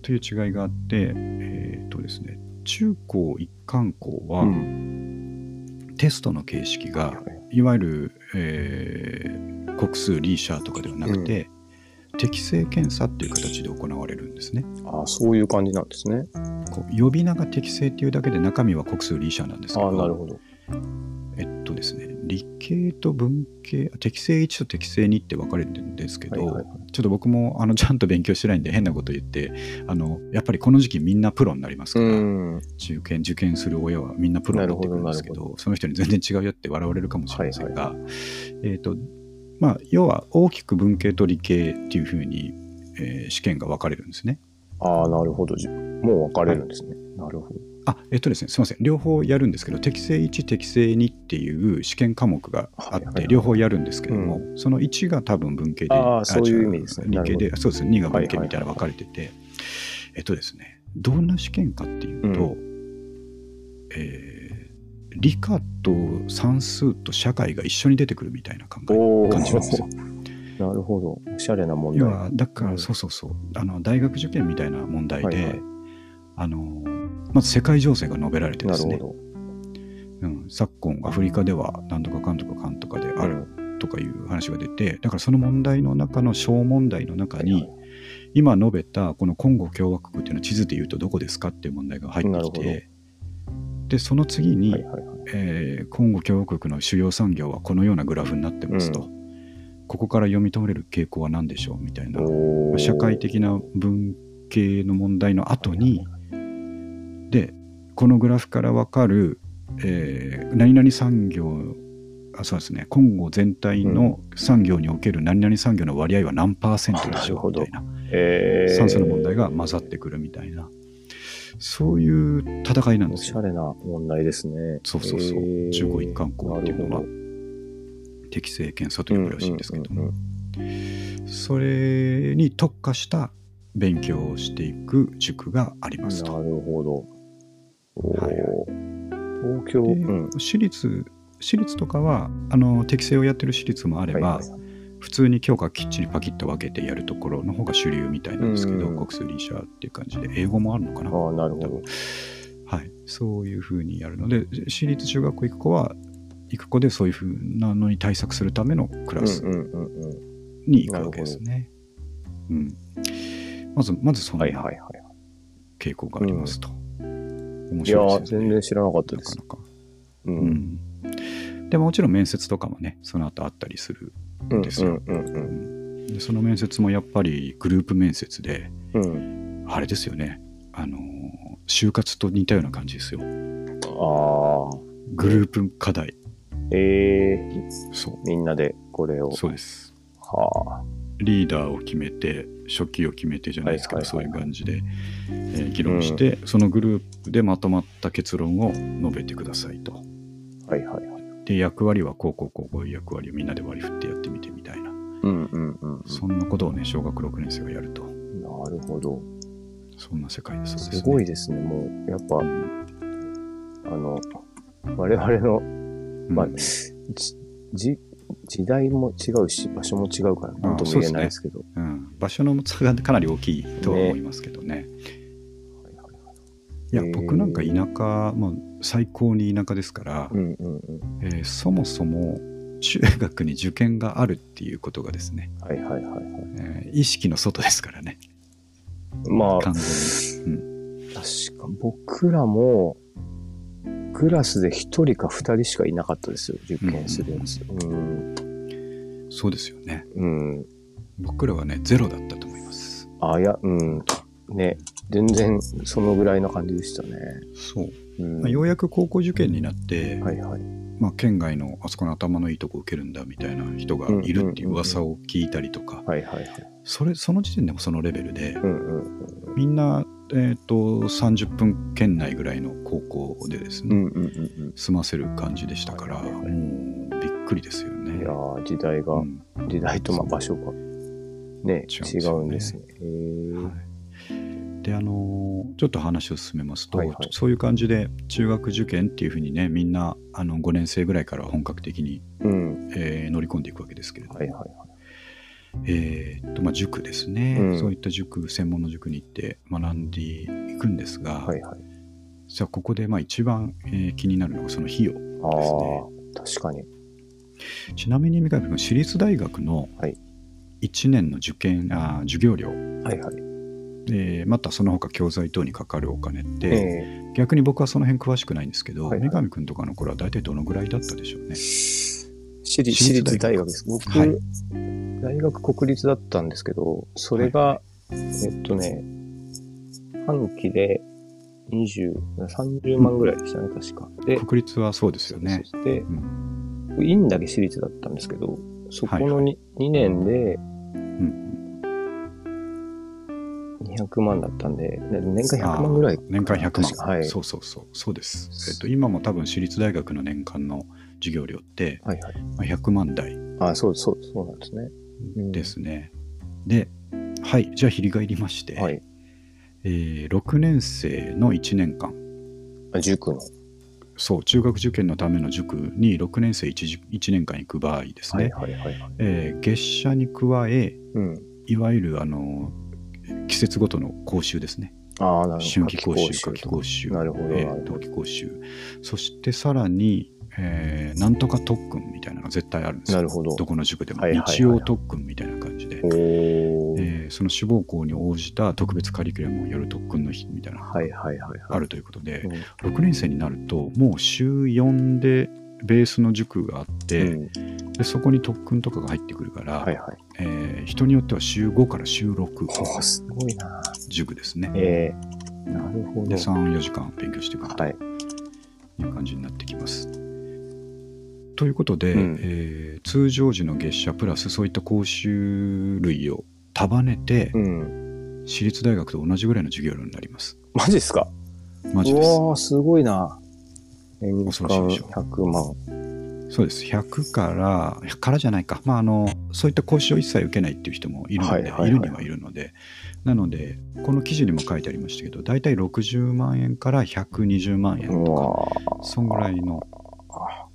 [0.00, 11.48] という違いがあって、えっ、とですね、中高一貫校は、うんテストの形式が、いわゆる、えー国数リーシャーとかではなくて、
[12.16, 14.64] 適正検査っていう形で行われるんですね。
[14.84, 16.24] ああ、そういう感じなんですね。
[16.70, 20.38] こう呼び名が適正っていうだけで中身は国数リーシャーなんですけど、ああ、なるほど。
[21.36, 29.52] えっとですね、理系と文系、適正1と適正2って分かれてるんですけど、はいはいはいちょっと僕もあのちゃんと勉強してないんで変なこと言って、
[29.88, 32.56] あのやっぱりこの時期みんなプロになりますから、うん。
[32.78, 37.96] 受験受験する親はみんなプロになってくるんですけど、その人に全然違うよって笑われるかもしれませんが、
[38.62, 38.94] えっ、と、
[39.58, 42.52] まあ、要は大きく文系と理系っていうふうに、
[43.00, 44.38] えー試験が分かれるんですね。
[44.78, 45.56] ああ、なるほど。
[45.56, 46.94] じもう分かれるんですね。
[47.16, 47.73] なるほど。
[47.86, 48.78] あ、えっとですね、すみません。
[48.80, 57.06] 両方やるんですけど、適正1、適正2っていう試験科目があって、両方やるんですけども、その1が多分文系で、あーそういう違意味ですね。
[57.10, 59.30] 理系で、そうですね、2が文系みたいな分かれてて、
[60.14, 62.56] えっとですね、どんな試験かっていうと、
[63.96, 64.34] えー
[65.16, 65.92] 理科と
[66.28, 69.88] 算数と社会が一緒に出てくるみたいな考えおお、感じなんですよ。
[70.58, 71.34] なるほど。
[71.34, 72.30] おしゃれな問題。
[72.32, 72.78] だから、うん。
[72.78, 75.60] そうそうそう、あの大学受験みたいな問題で、はいはい。
[76.36, 76.82] あの
[77.34, 78.98] まず世界情勢が述べられてですね。
[80.22, 83.78] うん、昨今アフリカでは何とかかんとかかんとかであるうん。
[83.78, 87.68] とかいう話が出て、だからその問題の中の小問題の中に、
[88.32, 92.88] 今述べたこのコンゴ共和国っていうのは地図で言うとどこですかっていう問題が入ってきて
[93.86, 95.04] でその次に、はいはいはい。
[95.32, 99.10] えーコンゴ共和国の主要産業はこのようなグラフになってますと、う
[99.86, 102.78] ここから読み取れる傾向は何でしょうみたいなおー。
[102.78, 104.14] 社会的な文
[104.50, 106.06] 系の問題の後に
[107.30, 107.54] で
[107.94, 109.40] このグラフから分かる、
[109.84, 111.74] えー何々産業
[112.36, 112.86] あそうですね。
[112.88, 117.82] コンゴ全体の産業における何々産業の割合は何パーセントでしょうみたいな。
[118.10, 118.76] えー。
[118.76, 120.68] 算数の問題が混ざってくるみたいな。
[121.58, 123.38] そういう戦いなんですよ。
[123.38, 124.80] おしゃれな問題ですね。
[124.82, 125.38] そうそうそう。
[125.38, 125.70] えー。
[125.70, 127.02] 中国一貫校っていうのは
[128.30, 130.10] 適正検査とほどいうらしいんですけども、
[131.26, 133.30] それに特化した
[133.76, 136.32] 勉強をしていく塾がありますと。
[136.32, 137.13] なるほど。
[137.96, 140.30] 東京、でうん。
[140.38, 141.04] 私立
[141.40, 144.64] 私立とかはあの適正をやってる私立もあれば、はいはいはい
[145.00, 151.10] 普通に教科きっちりパキッと分けてやるところの方が主流みたいなんですけど、うん国数理社っていう感じで英語もあるのかな？
[151.10, 151.82] ああ、なるほど。
[152.64, 155.94] はい、そういうふうにやるので私立中学校行く子は
[156.48, 159.42] 行く子でそういうふうなのに対策するためのクラス。
[160.66, 161.68] に行くわけですね。
[162.48, 162.74] うん、
[163.74, 164.76] まずまずそんなはいはいはい。
[165.78, 166.70] 傾向がありますと。
[166.70, 168.46] 面いやー、白いですよね。
[168.46, 169.56] 全然知らなかったですなか。
[169.56, 169.68] なか。
[170.26, 170.30] う。
[170.30, 174.12] うんん、でももちろん面接とかもねその後あったりする、
[174.50, 179.02] うんですようんうんでその面接もやっぱりグループ面接でうん。
[179.02, 179.06] う
[179.66, 179.66] ん。
[179.68, 180.40] あれですよね
[180.72, 181.14] あのー
[181.66, 184.78] 就活と似たような感じですよああ。
[185.14, 186.14] グループ課題
[186.72, 189.28] ええそみんなでこれを。
[189.28, 190.63] うそうですはあ。
[191.24, 194.82] リーダーを決めて初期を決めてじゃないですけど、はいはいはいそういう感じで、
[195.30, 201.44] えー議論して、そのグループでまとまった結論を述べてくださいとはいはいはい。
[201.44, 206.02] で役割はこうこうこうこういう役割をみんなで割り振ってやってみてみたいな、うんうんうんうん。
[206.06, 209.20] そんなことをね小学6年生がやるとなるほど。
[209.96, 211.60] そんな世界ですね、すごいですね。
[211.60, 214.18] もう、やっぱ、あの、
[214.96, 217.36] 我々の、うんまあ、じ
[217.72, 217.98] じ
[218.48, 221.64] 時代も違うし、場所も違うから、なんとも言えないですけど。
[221.76, 224.68] うん、場所の差がかなり大きいとは思いますけどね。
[224.68, 225.04] はいはいはい
[226.92, 230.80] いや僕なんか田舎、もう最高に田舎ですから、うんうんうん。
[231.22, 232.38] えーそもそも
[232.80, 236.24] 中学に受験があるっていうことがですね、はいはいはいはい。
[236.58, 238.18] えー意識の外ですからね
[239.28, 240.62] まあ、完全に、
[241.08, 242.96] うん、確か僕らも、
[244.14, 247.60] クラスで一人か二人しかいなかったですよ、受験するやつ。
[247.68, 249.26] うん。
[249.30, 250.64] そうですよねうん。
[251.18, 254.04] 僕らはねゼロだったと思いますあ、いや、うん。
[254.48, 254.78] ね、
[255.10, 257.18] 全然そのぐらいな感じでしたね。
[257.54, 258.40] そう、うん。
[258.42, 260.60] まあ、ようやく高校受験になって、はいはい。
[261.00, 266.04] まあ、県外のあそこの頭のいいとこ受けるんだみたいな人がいるっていう噂を聞いたりとか。
[266.84, 270.04] それその時点でもそのレベルで、うんうんみんな、
[270.36, 273.00] えー、と30分圏内ぐらいの高
[273.36, 274.04] 校でですね、うん。
[274.06, 274.28] うんうんう
[274.70, 278.04] ん済ませる感じでしたから、はいはいはいもうびっくりですようん。
[278.04, 278.18] ね。
[278.18, 283.58] いやー時代が、うん時代とまあ場所がね、違違うんですよねすね。
[283.62, 292.90] はいであのーちょっと話を進めますと、はいはいそういう感じで中学受験っていうふうにねみんなあの5年生ぐらいから本格的に、うん。
[292.96, 294.83] えー乗り込んでいくわけですけれども、はいはいはい。
[295.86, 300.46] えーっとまあ、塾ですね、うんそういった塾専門の塾に行って学んでい
[300.78, 301.80] くんですが、はいはい。
[302.46, 306.02] じゃあここでまあ一番、えー気になるのがその費用あですね。
[306.36, 306.84] あ、確かに。
[307.96, 310.16] ちなみに三上君私立大学のはい
[310.82, 312.74] 1年の受験、あー授業料は
[313.14, 313.44] いはい。
[314.06, 321.54] でまたその他教材等にかかるお金って、え逆に僕はその辺詳しくないんですけど、はいはい三上君とかの頃は大体どのぐらいだったでしょうね。
[322.64, 323.84] ー私立私私立大学です。
[323.86, 324.36] 僕、はい。
[325.22, 329.04] 大学国立だったんですけど、それが、えっとね、
[330.26, 331.00] 半期で
[331.70, 332.14] 20、
[332.48, 334.08] 30万ぐらいでしたね、確か。
[334.26, 335.62] で、国立はそうですよね。
[335.64, 335.92] そうそう
[337.00, 337.04] ん。
[337.04, 338.58] 院だけ私立だったんですけど、
[338.90, 341.44] そこのはい 2,、2年でうん
[343.84, 347.24] 200万だったんで、年間100万ぐらい年間100万、はい。
[347.24, 347.84] そうそうそう。
[347.92, 350.86] そうです、えっと、今も多分私立大学の年間の
[351.24, 352.34] 授業料って、はいはい。
[352.56, 354.82] まあ、100万台あ、そうそう、そうなんですね。
[355.36, 356.12] うんですね、
[356.66, 356.88] で
[357.42, 359.00] はいじゃあ翻りまして、はい。
[359.84, 362.12] えー6年生の1年間
[362.92, 363.40] あ塾の。
[364.16, 369.12] そう中学受験のための塾に6年生 1, 1年間行く場合ですね、はいはいはいはい。
[369.18, 371.42] えー月謝に加えうん。
[371.66, 372.70] いわゆるあの
[373.48, 375.64] 季節ごとの講習ですねああ、なるほど。
[375.64, 378.60] 春季講習夏季講習なるほどえー冬季講習
[379.00, 383.54] そしてさらに、えーなんとか特訓みたいなのが絶対あるんですよなるほど。
[383.54, 386.94] どこの塾でも、はいはいはいはい日曜特訓みたいな感じで、え
[387.24, 391.60] でその志望校に応じた特別カリキュラムをやる特訓の日みたいなのがはいはいはいはい。
[391.70, 392.40] あるということで、
[392.82, 392.90] うん。
[392.90, 395.48] 6年生になるともう週4で
[395.84, 397.48] ベースの塾があって、うん
[397.94, 400.18] でそこに特訓とかが入ってくるから、はいはい。
[400.40, 403.80] えー人によっては週5から週6おーすごいな。
[404.08, 404.70] 塾ですね。
[404.74, 405.14] え
[405.66, 406.28] えなるほど。
[406.28, 407.96] で3、4時間勉強していくとはい。
[408.98, 410.08] いう感じになってきます。
[411.56, 418.44] ということで、うんえー通常時の月謝プラスそういった講習類を束ねて、うん。
[418.46, 420.58] 私立大学と同じぐらいの授業料になります。
[420.72, 421.28] マジっすか？
[421.92, 422.26] マジです。
[422.26, 423.38] うわーすごいな。
[424.20, 426.50] 年間恐ろしいでしょ100万。
[426.50, 426.84] そうです。
[426.84, 428.80] 100から、100からじゃないか。
[428.84, 432.74] まあ、あの、そういった講習を一切受けないっていう人もいるので、はいいはいはいるにはいるので、
[433.24, 438.68] なので、この記事にも書いてありましたけど、大体60万円から120万円うとか、わ
[439.02, 439.82] そんぐらいの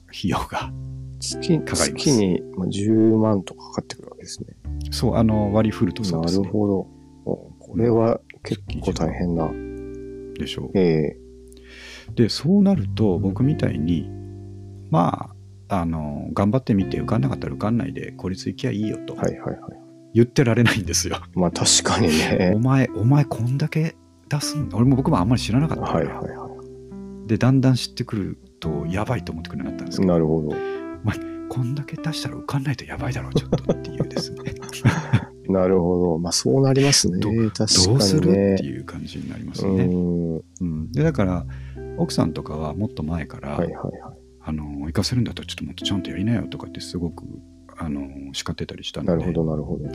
[0.09, 0.71] 費用が、
[1.19, 4.55] 月かかります月にまあ10万とかかかってくるわけですね。
[4.91, 6.45] そう、あの、割り振るとそうなですね。
[6.45, 6.87] るほど。
[7.25, 9.49] おこれは結構大変な。
[10.39, 10.77] でしょう。
[10.77, 11.17] え
[12.15, 14.09] で、そうなると、僕みたいに、
[14.89, 15.29] ま
[15.67, 19.79] あ、あの、頑張ってみて受かんなかったら受かんないで、公立行きゃいいよとえはいはいはい。
[20.15, 21.17] 言ってられないんですよ。
[21.35, 22.59] まあ確かにねお。
[22.59, 23.95] 前、お前こんだけ
[24.27, 24.77] 出すんだ。
[24.77, 26.49] 俺も僕もあんまり知らなかったかはいら、はいは
[27.27, 29.99] で、だんだん知ってくると、やばいと思ってくるようになったんですい。
[30.01, 30.55] けど、なるほど。
[31.49, 34.53] こんだけ出したら受かんないとやばいだろう、ちょっとっていうですね。
[35.49, 36.19] なるほど。
[36.19, 37.17] まあそうなりますね。
[37.17, 37.87] ど確かにね。
[37.87, 39.85] どうするっていう感じになりますうね。
[39.85, 41.45] うん、でだから、
[41.97, 43.93] 奥さんとかはもっと前から、いはいはい。
[44.41, 47.23] あの行かせるんだったらちょっともっとちゃんとやりなよとかってすごく
[47.77, 49.89] あの叱ってたりしたのでなるほどなるほど。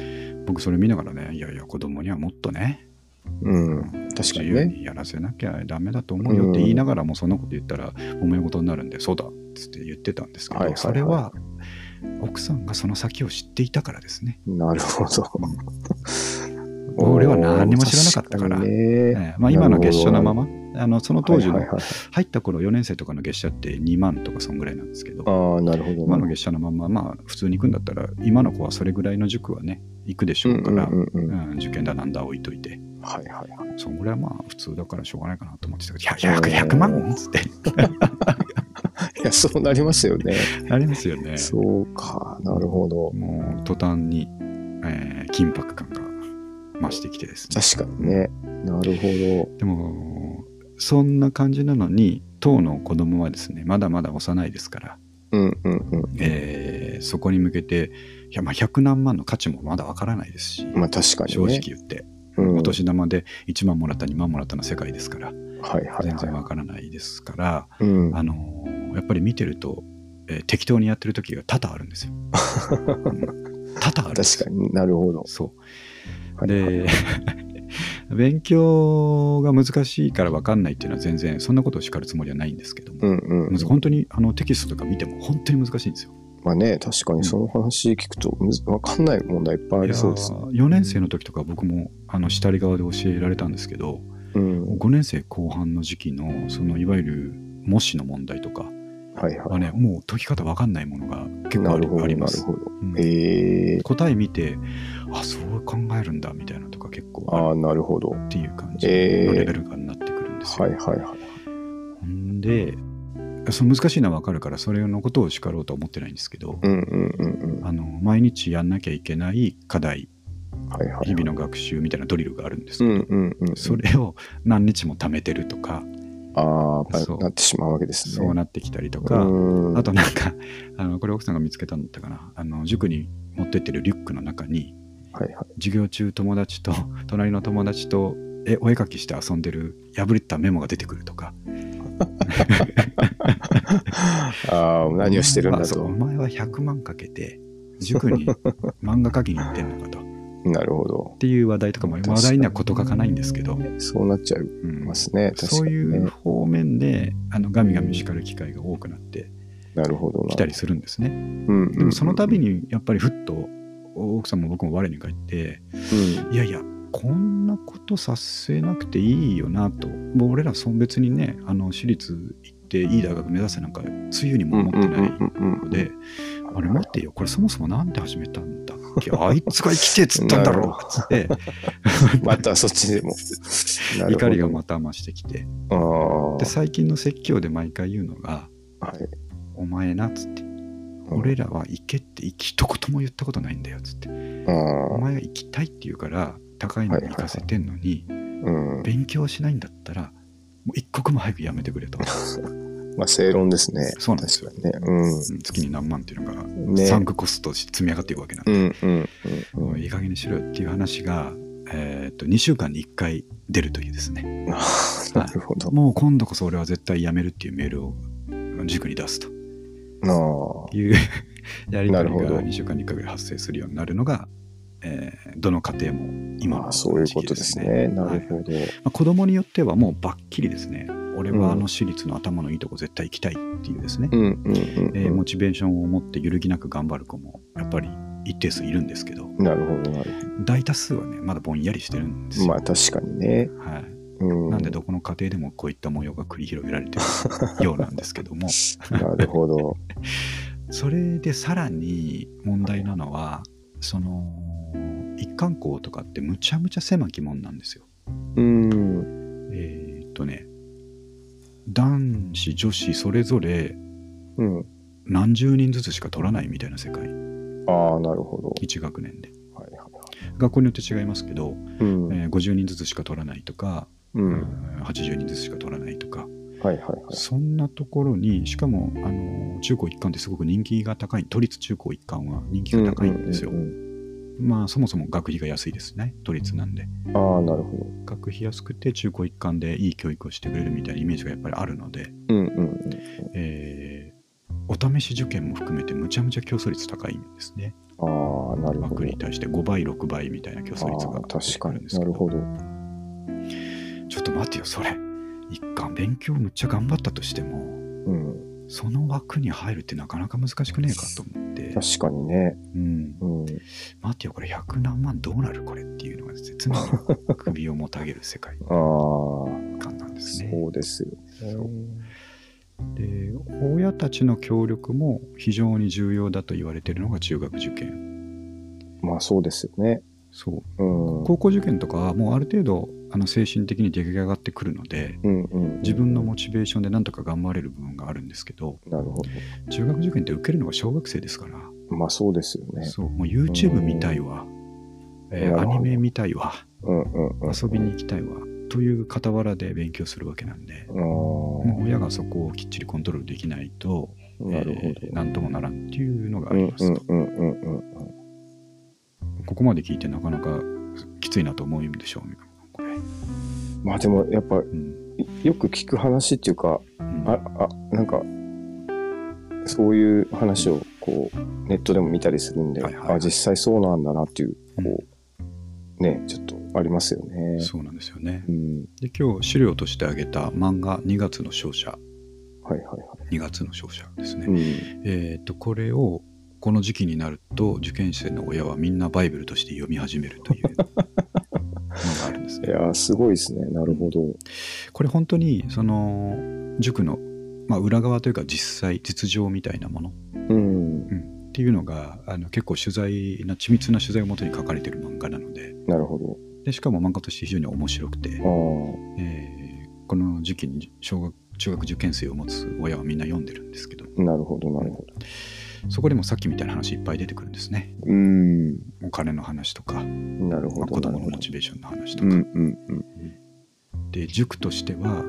[0.47, 2.89] 僕それ見ながらねいやいや子供にはもっとね
[3.43, 3.83] うん。
[3.83, 4.83] 確か自にね。
[4.83, 11.33] やらせなきゃダメだと思うよって言いながらもそんなこと言ったら揉め事になるんでそうだっつって言ってたんですけど、はいはいはいそれは
[12.21, 14.39] 奥さんがその先を知っていたからですね。
[14.47, 15.25] なるほど。
[16.97, 20.47] 俺は何にも知らなかったから確にねええまあ、今の月謝のまま
[20.77, 21.61] あのその当時の
[22.13, 26.05] 入った頃4年生とかの月謝って2万とかそんぐらいなんですけどああ、なるほど。
[26.05, 33.79] 今の月謝のまままあ普通に行くんだったら今の子はそれぐらいの塾はね行くでしょうから、うんうんうん受験だなんだ置いといてはいはいはい。
[33.79, 40.37] そんぐらいはまあ普通だからしょうがないかなと思ってたけどいや 100, 100万っつっていや、そうなりますよね。
[40.71, 43.13] ありますよねそうか、なるほど。
[43.13, 44.29] もう途端に、
[44.85, 46.01] えー緊迫感が
[46.81, 48.31] 増してきてですね確かにね。
[48.65, 50.45] なるほでも
[50.79, 54.99] そんな感じなのに当の子供はですねまだまだ幼いですから、
[55.33, 55.39] ど。
[55.39, 56.05] うんうんうん。
[56.21, 57.91] えーそこに向けて
[58.31, 61.59] いやまあ100何万の価値もまだわからないですし、まあ確かに正ね。
[61.59, 62.05] 直言って、
[62.65, 67.85] 年玉で1万もらった2万もらったの世界ですからはいはい全然わはからないですから、い。
[67.85, 68.17] うん。
[68.17, 69.83] あのーやっぱり見てると、
[70.29, 72.13] えー適当にやってる時が多々あるんですよ。
[72.15, 73.45] うん
[73.81, 75.25] 多々ある確かになるほど。
[75.27, 75.53] そ
[76.41, 76.47] う。
[76.47, 76.87] で、
[78.15, 83.59] 勉強が難しいから分かんないっていうのは全然そんなことを叱るつもりはないんですけども、うんうんうん。
[83.59, 86.13] 本当にあのテキストとか見ても本当に難しいんですよ。
[86.45, 90.39] まあね、確かにその話聞くとむずわかんない問題いっぱいありそうですね。
[90.53, 94.01] 4年生の時とか僕もあの下り側で教えられたんですけど、
[94.35, 94.65] うん。
[94.79, 97.33] 5年生後半の時期のそのいわゆる
[97.65, 98.65] 模試の問題とか
[99.17, 101.67] はいははね、もう解き方分かんないものが結い。
[101.89, 102.65] 構ありますなるほ。
[102.65, 102.71] ど。
[102.83, 104.59] うんええ答え見て、
[105.13, 108.11] あ、そう考えるんだみたいなのとか結構あるああ、なるほど。
[108.15, 110.67] っていう感じええのレベル感になってくるんですよ。
[110.69, 111.19] はいはいはい。
[112.01, 112.75] ほんで、
[113.53, 117.67] その難しいのは分かるから、それのことを叱ろうとは思ってないんですけど、うんうんうんうん。
[117.67, 120.09] あの毎日やんなきゃいけない課題、
[120.71, 121.07] はいはい。
[121.07, 123.57] 日々の学習みたいなドリルがあるんですうんけど、うんうん。
[123.57, 124.15] それを
[124.45, 125.83] 何日も貯めてるとか、
[126.37, 128.15] あそうりなってしまうわけですね。
[128.15, 130.35] そうなってきたりとか、うんあとなんか、
[130.77, 134.75] あのこれ奥さんが見つけたんだったかな、あの塾に持ってってるリュックの中に、
[135.13, 135.47] はいはい。
[135.57, 136.73] 授業中友達と
[137.07, 138.17] 隣の友達と
[138.47, 141.33] えお絵描きして遊んでる破れたメモが出てくるとか
[144.51, 145.93] ああ、何をしてるんだお前はそうおと。
[146.07, 147.41] 前は100万かけて
[147.81, 148.27] 塾に
[148.83, 150.03] 漫画描きに行ってんのかとっ
[150.45, 151.17] なるほど。
[151.21, 155.31] ていう話題とかも話題には事欠かないんですけど、そうなっちゃいうんますね。
[155.35, 155.69] 確かそう。
[155.69, 159.31] いう方面であのガミガミ叱る機会が多くなって
[159.75, 160.29] なるほどな。
[160.29, 161.09] きたりするんですね。
[161.49, 163.49] うんでもその度にやっぱりふっと
[163.95, 166.61] 奥さんも僕も我に返ってうんいやいや
[166.97, 169.89] こんなことさせなくていいよなと。
[169.89, 173.83] もう俺らそん別にねあの私立行っていい大学目指せなんか
[174.13, 175.91] つゆにも思ってないので、
[176.55, 179.11] あれ待ってよこれそもそもなんで始めたんだっけ？
[179.11, 180.71] あいつが生きてっつったんだろう。
[180.71, 181.29] っつって
[182.23, 183.13] またそっちでも。
[184.09, 185.49] 怒りがまた増してきて。
[186.39, 189.09] で最近の説教で毎回言うのがはい。
[189.57, 190.45] 「お前な」っつって
[191.11, 194.09] 「俺らは行けって一言も言ったことないんだよ」っつって。
[194.49, 194.99] あおあ。
[194.99, 198.83] 前は行きたいって言うから高いのに行かせてんのに、うん。
[198.83, 200.13] 勉強しないんだったら
[200.65, 201.99] もう一刻も早くやめてくれと、
[202.97, 203.93] まあ、正論ですね。
[203.99, 204.73] そうなんですよね。
[204.83, 206.35] うん月に何万っていうの
[206.77, 206.87] が。
[206.87, 209.09] サンクコスト積み上がっていくわけなんで、うんうん
[209.57, 209.81] うんうん。
[209.81, 211.33] いい加減にしろよっていう話が、
[211.73, 214.61] えー、と2週間に1回出るというですねあ
[215.15, 215.71] あ なるほど。
[215.71, 217.95] もう今度こそ俺は絶対やめるっていうメールを
[218.67, 219.29] 塾に出すと
[220.07, 220.77] ああ。
[220.77, 220.95] いう
[221.71, 224.29] やり取りがなるほど2週間に1回ぐらい発生するようになるのが、
[224.85, 227.89] えーどの家庭も今のまあ、そういうことですね。
[227.89, 228.53] なるほど。
[228.53, 234.09] まあ、子供によってはもうばっきりですね俺はあの私立の頭のいいとこ絶対行きたいっていうですね、
[235.11, 237.89] モチベーションを持って揺るぎなく頑張る子もやっぱり
[238.25, 240.11] 一定数いるんですけどなるほど、なる
[240.45, 242.53] 大多数はねまだぼんやりしてるんですほど。
[242.55, 243.51] よ、まあ、確かにね。
[243.59, 243.85] はい、
[244.21, 244.51] うん。
[244.51, 248.49] なんでどこの家庭でもこういった模様が繰り広げられてるようなんですけども
[248.91, 249.77] なるほど。
[250.71, 253.43] それでさらに問題なのは
[253.81, 254.25] その
[255.17, 257.85] 一貫校とかってむちゃむちゃ狭き門なんですよ。
[258.37, 258.71] うん。
[259.53, 260.47] えーっとね
[261.69, 263.75] 男子女子それぞれ
[264.37, 264.67] うん。
[265.07, 267.05] 何十人ずつしか取らないみたいな世界
[267.67, 268.55] ああ、なるほど。
[268.63, 269.91] 1学年ではいはいはい。
[270.39, 271.53] 学校によって違いますけど、う
[271.85, 272.13] ん。
[272.13, 274.25] えー50人ずつしか取らないとか、うん。
[274.25, 274.43] うん
[274.85, 276.29] 80人ずつしか取らないとかはい
[276.63, 277.01] はいはい。
[277.11, 283.94] そんなところにしかもあの中高一貫ってすごく人気が高い都立中高一貫は人気が高いんですよ、うんうん
[284.39, 287.71] まあそもそも学費が安いですね都立なんでうんああ、なるほ
[288.05, 292.35] 学費安くて中高一貫でいい教育をしてくれるみたいなイメージがやっぱりあるので、ど。
[292.35, 292.81] うんうんうん。
[293.35, 294.25] えー
[294.67, 298.07] お試し受験も含めてむちゃむちゃ競争率高いんですねああ、
[298.57, 299.05] なるほど枠。
[299.05, 302.37] に対して5倍6倍みたいな競争率が確かになるほど。
[304.09, 304.97] ちょっと待てよそれ
[305.51, 308.54] 一貫勉強むっちゃ頑張ったとしてもうん。
[308.69, 312.57] その枠に入るってなかなか難しくねえかと思って、確かにね。
[312.75, 313.47] うん、うん。
[314.01, 320.51] 待てよこれ100何万どうなるこれっていうのがですね常に首をもたげる世界ああ、観なんですね。
[320.53, 321.11] そうですよ。
[322.97, 328.15] で親たちの協力も非常に重要だと言われているのが中学受験
[329.01, 330.01] まあ、そうですよね。
[330.33, 331.25] そううん。
[331.25, 335.81] 高校受験とかはもうある程度あの精神的に出来上がってくるのでうんうん。
[335.83, 339.23] 自分のモチベーションでなんとか頑張れる部分があるんですけどなるほ
[339.71, 341.61] 中学受験って受けるのが小学生ですから、
[341.91, 341.97] ど。
[341.97, 342.85] まあ、そうですよね。
[342.87, 344.45] そうもう YouTube 見たいわ、
[345.31, 347.53] えーなるほどアニメ見たいわうんうんうん。
[347.55, 354.11] 遊びに行きたいわという傍らで勉強するわけなんで、あもう親がそこをきっちりコントロールできないと
[354.41, 356.59] あ、なるほえーなんともならんっていうのがあど。
[356.59, 359.45] うんりますと、うんうんうんうん。
[359.47, 360.61] ここまで聞いてなかなか
[361.21, 362.29] きついなと思うんでしょう
[363.85, 365.05] まあでもやっぱうん
[365.43, 368.21] よく聞く話っていうか、うんあ、あ、なんか、
[369.67, 375.05] そういう話をこう、ネットでも見たりするんで、はいはいはいあ、実際そうなんだなっていう、こ
[375.99, 377.61] う、ね、ちょっとありますよね。
[377.61, 378.85] そうなんですよねうん。
[378.97, 382.97] で今日資料として挙げた漫画2月の勝者はいはいは
[383.31, 384.49] 2月の勝者ですね、い。
[384.49, 385.03] うん。
[385.07, 386.23] えっ、とこれを
[386.59, 390.75] この時期になると受験生の親はみんなバイブルとして読み始めるという
[391.99, 393.67] のがあるんですねいやー、すごいですね。
[393.67, 394.21] なるほど。
[394.93, 396.37] これ本当にその
[396.81, 397.19] 塾の、
[397.69, 401.07] まあ、裏側というか実際実情みたいなもの、うん。
[401.09, 401.49] うん。
[401.49, 405.75] っていうのがあの結構取材な緻密な取材をもとに書かれてる漫画なので。
[405.87, 406.19] なるほ
[406.65, 409.65] でしかも漫画として非常に面白くて、えー
[410.07, 415.05] この時期に小学中学受験生を持つ親はみんな読んでるんですけどあ、なるほど、なるほ
[415.89, 418.13] そこでもさっきみたいな話いっぱい出てくるんですねど。
[418.13, 418.79] うん。
[419.05, 420.95] お金の話とか、まあ、なるほど。
[420.95, 424.11] 子供のモチベーションの話とか、うんうんうん。
[424.11, 425.25] で塾としては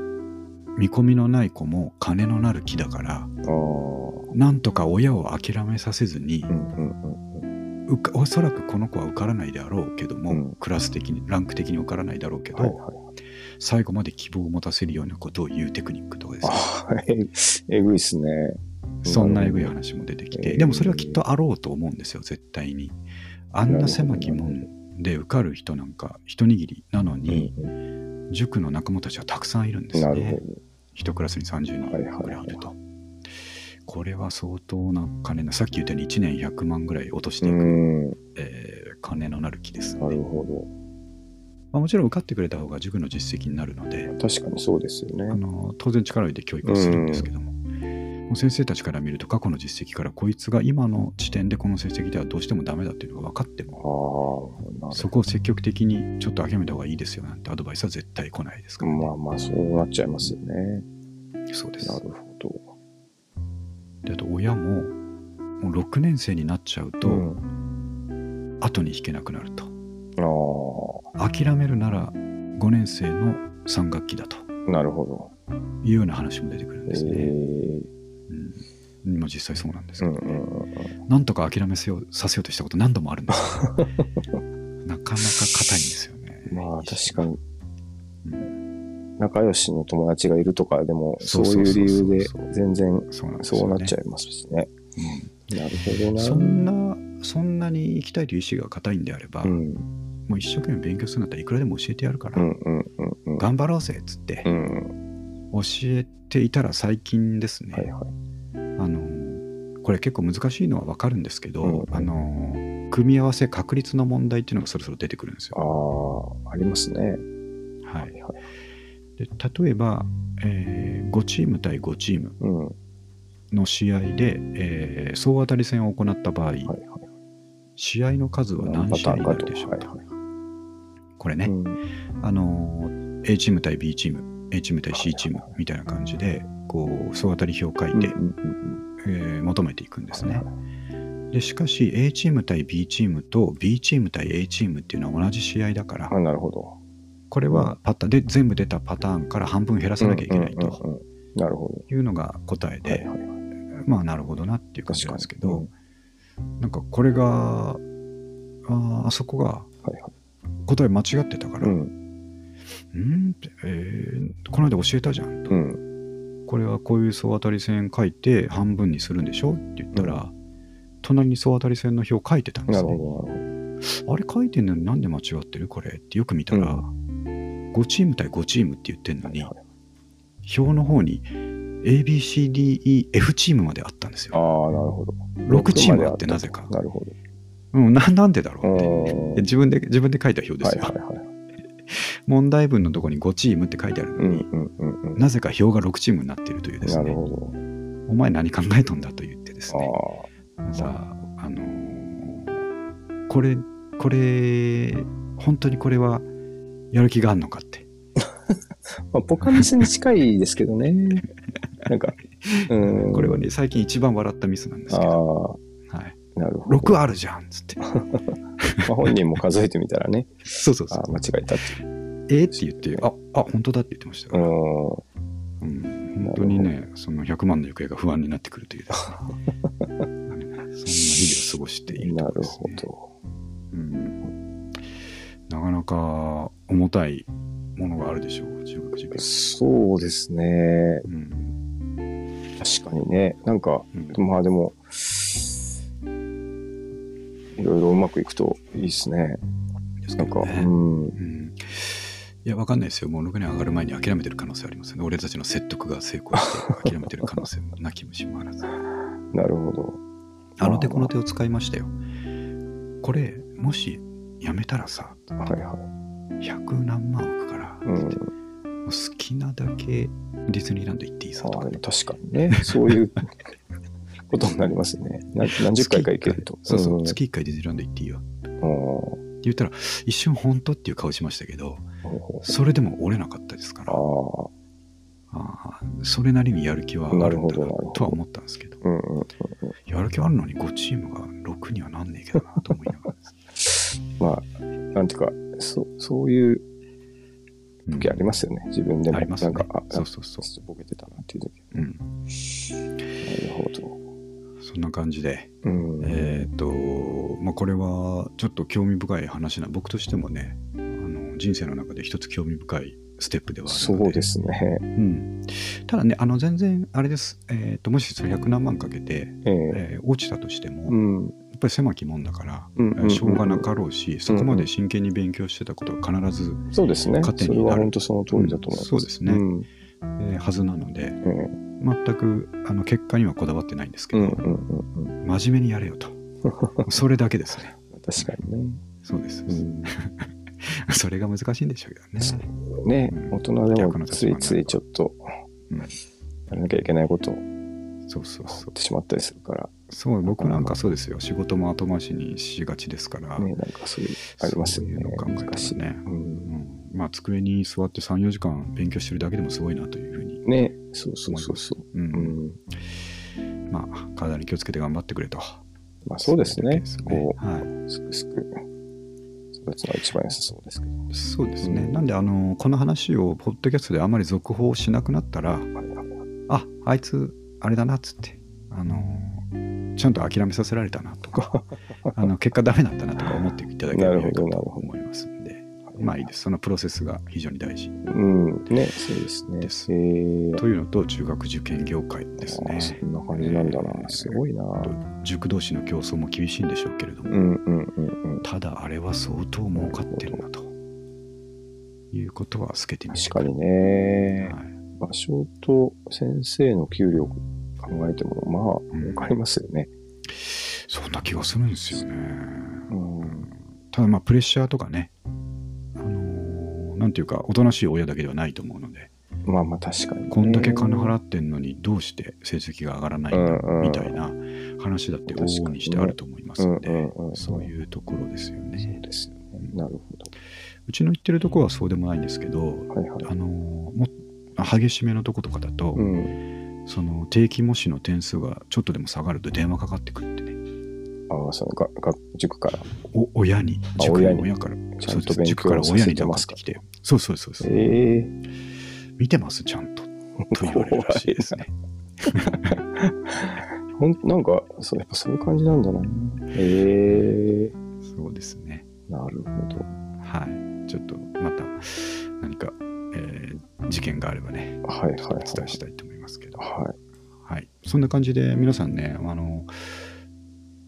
[0.78, 4.36] 見込みのない子も金のなる木だからああ。
[4.36, 7.26] なんとか親を諦めさせずにうんうんうん
[8.16, 12.94] おそらくこの子は受からないであろうけども、うんクラス的にランク的に受からないだろうけど、はいはい。
[13.60, 16.42] 最後まで希望を持たせるようなことを言うテクニックとかで
[17.36, 18.56] すねえぐいっすね。
[19.06, 22.92] そんなえぐい話も出てきて、えーでもそれはきっとあろうと思うんですよ絶対に
[23.52, 30.40] あんな狭き門で受かる人なんか一握りなのに、うん塾の仲間たちはたくさんいるんですね
[30.96, 32.74] 一クラスに30人ぐらいいると、
[33.86, 37.50] これは相当な金なさっき言ったように1年100万ぐらい落としてい。
[37.52, 38.18] く、うん。
[38.36, 40.66] えー金のなる木ですなるほ
[41.72, 44.28] まあ、もちろん受かってくれた方が塾の実績になるので、ど。
[44.28, 45.36] 確かにそうですよねあ。
[45.36, 47.52] の当然力を入れて教育をするんですけども、
[48.34, 60.84] 先生たちから見ると過去の実績からこいつが今の時点でこの成績ではどうしてもダメだっていうのが分かってあもそこを積極的にちょっと諦めた方がいいですよなんてアドバイスは絶対来ないですから、ねまあまあ、そうなっちゃいますよね。
[61.54, 62.50] そうですなるほど。
[64.04, 64.82] であと親も
[65.62, 67.66] もう6年生になっちゃうと、うん
[68.62, 69.66] 後に引けなくなると。
[71.18, 73.36] あ諦めるなら5年生の
[73.68, 75.32] 3学期だとあ、なるほ
[75.84, 76.92] いうような話も出てくるんど。
[76.92, 77.12] ですね。
[77.16, 77.95] ええ
[79.06, 80.34] うん、今実際そうなんですうんけどね。
[80.34, 84.42] うんうんなんとか諦めせようさせようとしたこと何度もあるんですけど、
[84.88, 85.18] なかなか硬いんで
[85.78, 86.42] すよね。
[86.52, 87.38] まあ確かに
[88.26, 94.68] うん仲良しの友達がいるとかでもそそういう理由で全然そうなっちゃいますしね。
[95.52, 96.22] なるほどな。
[96.22, 99.76] そんな、そんなに行きたいという意志が固いんであれば、うん
[100.28, 103.38] もう一生懸命勉強するんだったらいくらでも教えてやるから、うんうんうんうん。
[103.38, 105.52] 頑張ろうぜっつってうん。
[105.54, 108.04] 教えていたら最近ですね、はいはい。
[108.80, 112.54] あのこれ結構難しいのは分かるんですけど、うんあの
[112.92, 116.38] 組み合わせ確率の問題っていうのがそろそろ出てくるんですよ。
[116.46, 117.02] ああ、ありますね。
[117.02, 117.12] はい、
[117.84, 118.12] はい。
[119.18, 119.28] で
[119.64, 120.06] 例えば、
[120.44, 122.66] え5チーム対5チームうん。
[122.68, 122.72] は
[123.52, 126.80] の試合で、えー総当たり戦を行った場合、いはい。
[127.76, 130.06] 試合の数は何試合になるでしょうか、はいはい
[131.18, 131.66] これね、うん
[132.22, 132.88] あの
[133.26, 138.36] A チーム対 B チーム A チーム対 C チームみたいな感じでこう総当たり表を書いて、うんうん
[139.08, 140.38] えー求めていくんですね。
[140.38, 140.46] はい
[141.32, 146.78] でしかし A チーム対 B チームと B チーム対 A チームっていうのは同じ試合だからあ、なるほど。
[147.30, 151.02] これはパタで全部出たパターンから半分減らさなきゃいけないと
[151.90, 153.20] いうのが答えではいはい。
[153.86, 155.68] まあなるほどなっていう感じなんですけど、
[156.62, 160.12] なんかこれがあーあそこがはいはい。
[160.68, 163.32] 答え間違ってたから、ううん、ん。
[163.32, 165.85] って、えーこの間教えたじゃんと、うん。
[166.56, 170.32] これはこういう総当たり線書いて半分にするんでしょって言ったら、
[171.02, 172.98] 隣に総当たり線の表書いてたんですね。
[174.08, 179.30] あれ書いてんのになんで間違ってるこれってよく見たら、う5チーム対5チームって言ってんのど。
[179.32, 179.44] に、
[180.58, 181.22] 表の方に
[181.84, 184.72] ABCDEF チームまであったんですああ、よ。
[184.72, 185.14] なるほど。
[185.58, 186.66] 6チームあってなぜか。
[186.72, 187.08] なるほど。
[187.74, 189.42] うん、ななんでだろうって。
[189.42, 191.35] 自分で自分で書いた表ですよ、はいはいはい。
[192.28, 195.18] 問題文のところに5チームって書いてあるのに、うんうんうんうん。
[195.18, 197.12] なぜか表が6チームになっているというですね。
[198.08, 200.86] お前何考えとんだと言ってですあね、さ
[201.38, 201.76] あ、あのー
[203.30, 203.58] これ、
[204.00, 204.94] これ、
[205.38, 206.22] 本当にこれは
[206.92, 207.86] やる気があるのかって。
[208.18, 209.04] あ。
[209.12, 210.94] まあ、ポカミスに近いですけどね。
[211.90, 212.14] なんか、
[212.70, 213.14] うん。
[213.14, 215.60] これはね、最近一番笑ったミスなんですあけど、
[215.92, 216.78] あ、はい、なるほど。
[216.78, 217.76] 6あるじゃんっつって。
[218.78, 221.04] まあ、本人も数えてみたらね、そうそうそうあ。
[221.08, 222.28] あ、間違えたっていう。
[222.30, 224.52] えーって言って、あ、あ、本当だって言ってましたから、うん。
[225.62, 229.96] うん、本当にね、その100万の行方が不安になってくるというね、そんな
[230.86, 233.12] 日々を過ごしているなるほど。
[233.74, 234.72] うん。
[235.50, 237.26] なかなか重たい
[237.78, 239.20] ものがあるでしょう、中学受験。
[239.20, 241.02] そうですね。
[241.06, 241.56] うん。
[242.58, 243.38] 確かにね。
[243.46, 244.74] なんか、うんまあでも、
[247.58, 249.18] いろいろうまくいくといいですね。
[249.18, 249.40] なんか、
[250.02, 250.62] ですけどね。
[250.64, 251.06] うん。
[251.06, 251.56] うん
[252.46, 253.10] いや、わかんないですよ。
[253.10, 255.04] もう6年上がる前に諦めてる可能性ありますよね。
[255.04, 258.64] 俺たちの説得が成功して諦めてる可能性もなきもしもあらず。
[259.34, 259.94] なるほど。
[260.60, 261.88] あの手この手を使いましたよ。
[263.02, 264.00] これ、もし
[264.40, 265.76] やめたらさ、はいは
[266.40, 267.86] 100何万億から、い。
[267.88, 268.36] うん。
[268.86, 270.08] 好きなだけ
[270.48, 273.12] ディズニーランド行っていいさとかああ、でも確かにね、そういう
[274.38, 275.20] ことになりますね。
[275.34, 276.60] な何十回か行けると。
[276.64, 277.04] そうそう、ん。
[277.04, 278.20] 月1回ディズニーランド行っていいよ。
[278.20, 279.72] って言ったら、
[280.06, 281.78] 一瞬本当っていう顔しましたけど、
[282.42, 283.94] それでも折れなかったですから、
[285.38, 289.26] あそれなりにやる気はあるんだなとは思ったんですけど、あ、うんうんうん。
[289.86, 293.16] やる気あるのに5チームが6にはなんねえけどなと思いながら。
[294.20, 296.62] まあ、なんていうか、そそういう
[297.88, 298.64] うん時ありますよね。
[298.68, 299.18] 自分でも。
[299.18, 299.52] ありますね。
[299.52, 300.66] なんか、あ、そうそうそう。
[300.66, 301.52] ボケてたなっていう時。
[301.74, 304.05] うん、なるほど。
[304.66, 306.02] そんな感じで、うん。
[306.06, 306.72] えっ、と、
[307.42, 314.04] まあ、これはちょっと興味深い話な、僕としてもね、あの人生の中で一つ興味深いステップではあるので。
[314.04, 314.78] そうですね。
[314.82, 315.42] うん、
[315.88, 321.28] ただね、あの全然あれです、えー、ともしそれ100何万かけて、えええー落ちたとしても、やうん。
[321.28, 327.22] っぱり狭きもんだから、うんうんうんしょうがなかろうし、そこまで真剣に勉強してたことが必ず、そうですね。
[327.22, 328.86] 糧になるそれは本当その通りだと思います。
[328.86, 329.64] そうですねうん。
[330.22, 334.54] えーはずなので、え全くあの結果にはこだわってないんですけど、えうんうん
[334.98, 335.28] うんうん。
[335.28, 336.10] 真面目にやれよと。
[336.90, 337.76] それだけですね。
[338.06, 338.72] 確かにね。
[339.04, 339.44] そうです。
[339.44, 339.84] うん
[340.90, 342.08] それが難しいんでしょうけど
[342.88, 343.10] ね。
[343.10, 345.14] ねうん、大人でもついついちょっと
[345.70, 345.86] うんや
[346.52, 347.36] らなきゃいけないことを
[348.08, 348.74] そうそうそうやっ。
[348.74, 351.20] てしまったりするから、そう、僕なんかそうですよ。
[351.20, 355.94] 仕事も後回しにしがちですから、ね、なんかそういう、ありますよねそういうのを考えたら。
[355.94, 356.04] ね。
[356.06, 356.10] う。
[356.10, 361.38] うんん、まあ、机に座って3、4時間勉強してるだけでもすごいなというふうにね、そうそう。
[361.38, 362.00] そうそう。
[362.00, 362.02] う。
[362.02, 362.52] ん。
[363.38, 363.72] うん。
[363.72, 365.40] まあ、体に気をつけて頑張ってくれと。
[366.08, 366.82] まあそうですね。
[366.86, 367.52] それだけこですね。
[367.52, 368.32] はい、う、すくすく、
[369.56, 371.14] 育つのが一番良さそうですけど。
[371.14, 371.92] そうですね、うん。
[371.94, 375.60] なんであのこの話をポッドキャストであまり続報しなくなったら
[376.50, 378.40] ああいつあれだなっつって
[378.70, 378.96] あの
[379.98, 381.64] ちゃんと諦めさせられたなとか
[382.16, 385.28] あの結果ダメだったなとか思っていただければいいかと思います
[386.00, 389.60] まあいいですそのプロセスが非常に大事うん、ね、そうですね。
[389.60, 394.10] ですえー、というのと中学受験業界ですねそんな感じなんだな。
[394.10, 394.64] すごいな。
[395.24, 398.42] 塾同士の競争も厳しいんでしょうけれども、うんうんうんうん。
[398.44, 400.64] ただあれは相当儲かってるなと
[402.14, 404.50] いうことは透けて見て確かにね。
[404.54, 407.36] はい場所と先生の給料考
[408.10, 409.90] えても、まあ、うん儲かりますよね。
[410.88, 412.16] そんな気がするんですよね。
[412.92, 413.50] うん。
[413.92, 415.45] ただまあプレッシャーとかね、あのー
[416.98, 419.10] なんていうかおとなしい親だけではないと思うので、
[419.46, 420.30] まあまあ確かに、ね。
[420.30, 424.32] こんだけ金払ってんのにどうして成績が上がらないんだみたいな
[424.80, 429.00] 話だって往々にしてあると思いますのでそういうところですよそうね。
[429.02, 429.70] ですよね。
[429.74, 430.02] なるほ
[430.88, 432.68] うちの言ってるところはそうでもないんですけど、ど。
[432.68, 433.26] はいはい。
[433.30, 434.08] あのーも
[434.58, 436.84] 激しめのとことかだと、うん。
[436.86, 440.55] その定期模試の点数がちょっとでも下がると電話かかってくるってね、
[441.30, 442.80] ああ、そのがが塾から。
[443.14, 448.30] お親に、塾あ親から、ちゃんとそうです塾から親に電せてますか話かかってきて、そうそうそうそう、ええ
[449.18, 450.04] 見てます、ちゃんと。
[450.04, 451.68] と言われるらしいですね。
[454.00, 456.02] ほんなんか、そう、やっぱそういう感じなんだな。
[456.50, 458.86] ええそうですね。
[459.10, 459.78] なるほど。
[460.22, 460.90] はい。
[460.90, 461.64] ちょっとまた
[462.42, 462.72] 何か、
[463.16, 463.60] えー
[463.90, 466.94] 事件があればね、はいはいちょっとお伝えしたいと思いますけど、は
[467.48, 467.54] い。
[467.54, 467.68] はい。
[467.86, 469.66] そんな感じで皆さんね、あの、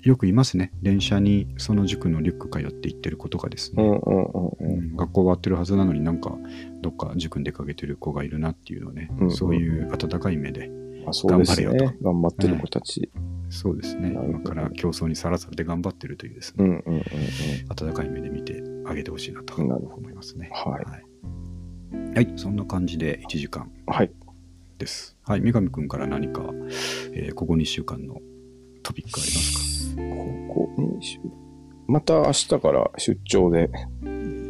[0.08, 0.72] よくいますね。
[0.82, 3.84] 電車にその塾のリュック通って行ってる子とかですね。
[3.84, 4.94] うんうんうんううん。
[4.94, 6.34] ん学校終わってるはずなのになんか
[6.82, 10.70] どっか塾に出かけてる子がいるなっていうのをね、うんそういう温かい目で
[11.06, 11.98] 頑張れよね。
[12.02, 13.12] 頑張ってる子たち。
[13.50, 14.14] そうですね。
[14.14, 17.04] 今から競争にさらされて頑張ってるというですね、うんうんうんうん。
[17.88, 20.50] 温かい目で見てあげてほしいなと思いますね。
[20.54, 20.84] はい。
[20.86, 21.00] は
[22.10, 22.34] い、はい。
[22.38, 24.12] そんな感じで1時間はい。
[24.78, 25.18] です。
[25.24, 25.42] はい。
[25.42, 26.44] 三上くんから何か、
[27.12, 28.22] えーここ2週間の
[28.84, 31.20] トピックありますここにし
[31.88, 33.70] また明日から出張で、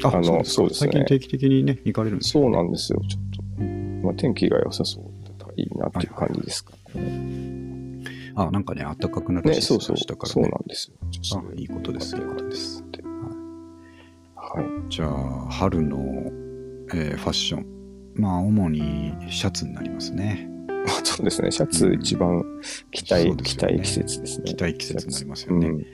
[0.01, 2.99] かあのですかそうですね最近定期的にね行かれるんですそうねなんですよ。
[3.07, 3.63] ちょっと、
[4.05, 8.03] まあ、天気が良さそうだったらいいなっていう感じですかね。
[8.35, 9.95] あなんかね暖かくなるね、しそうそう。
[9.95, 10.97] 明日からそうねなんですよ。
[11.11, 12.83] ちょっあいいことですよいいことです
[14.35, 14.89] はい。
[14.89, 15.97] じゃあ春の、
[16.93, 17.77] えーファッション
[18.15, 20.56] まあ主にシャツになりますねまあ
[21.03, 21.51] そうですね。
[21.51, 22.43] シャツ一番
[22.91, 24.45] 着たい、そうですよね着たい季節ですね。
[24.45, 25.85] 着たい季節になりますよね、うん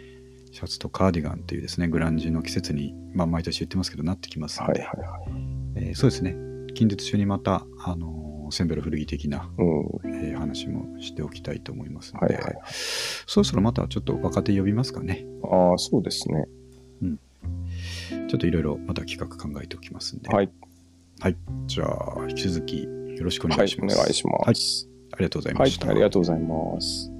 [0.53, 5.31] シャツとカーディガンっていうですねグランジの季節に、まあ、毎年言ってますけどなってきますので、はいはいはい。
[5.77, 6.35] えーそうですね
[6.75, 9.65] 近日中にまた、あのーセンベロ古着的な、うん。
[10.05, 12.63] えー話もしておきたいと思いますので、はいはいはい。
[13.25, 16.45] そろそろまたちょっと若手呼びますかねああ、そうですね。
[18.29, 20.49] ちょっといろいろまた企画考えておきますんで、はい。
[21.19, 21.37] はい、
[21.67, 22.87] じゃあ引き続き
[23.23, 24.89] よろしくお願はいい、します、お願いします。
[25.13, 27.12] ありがとうございはい、ました、ありがとうございます。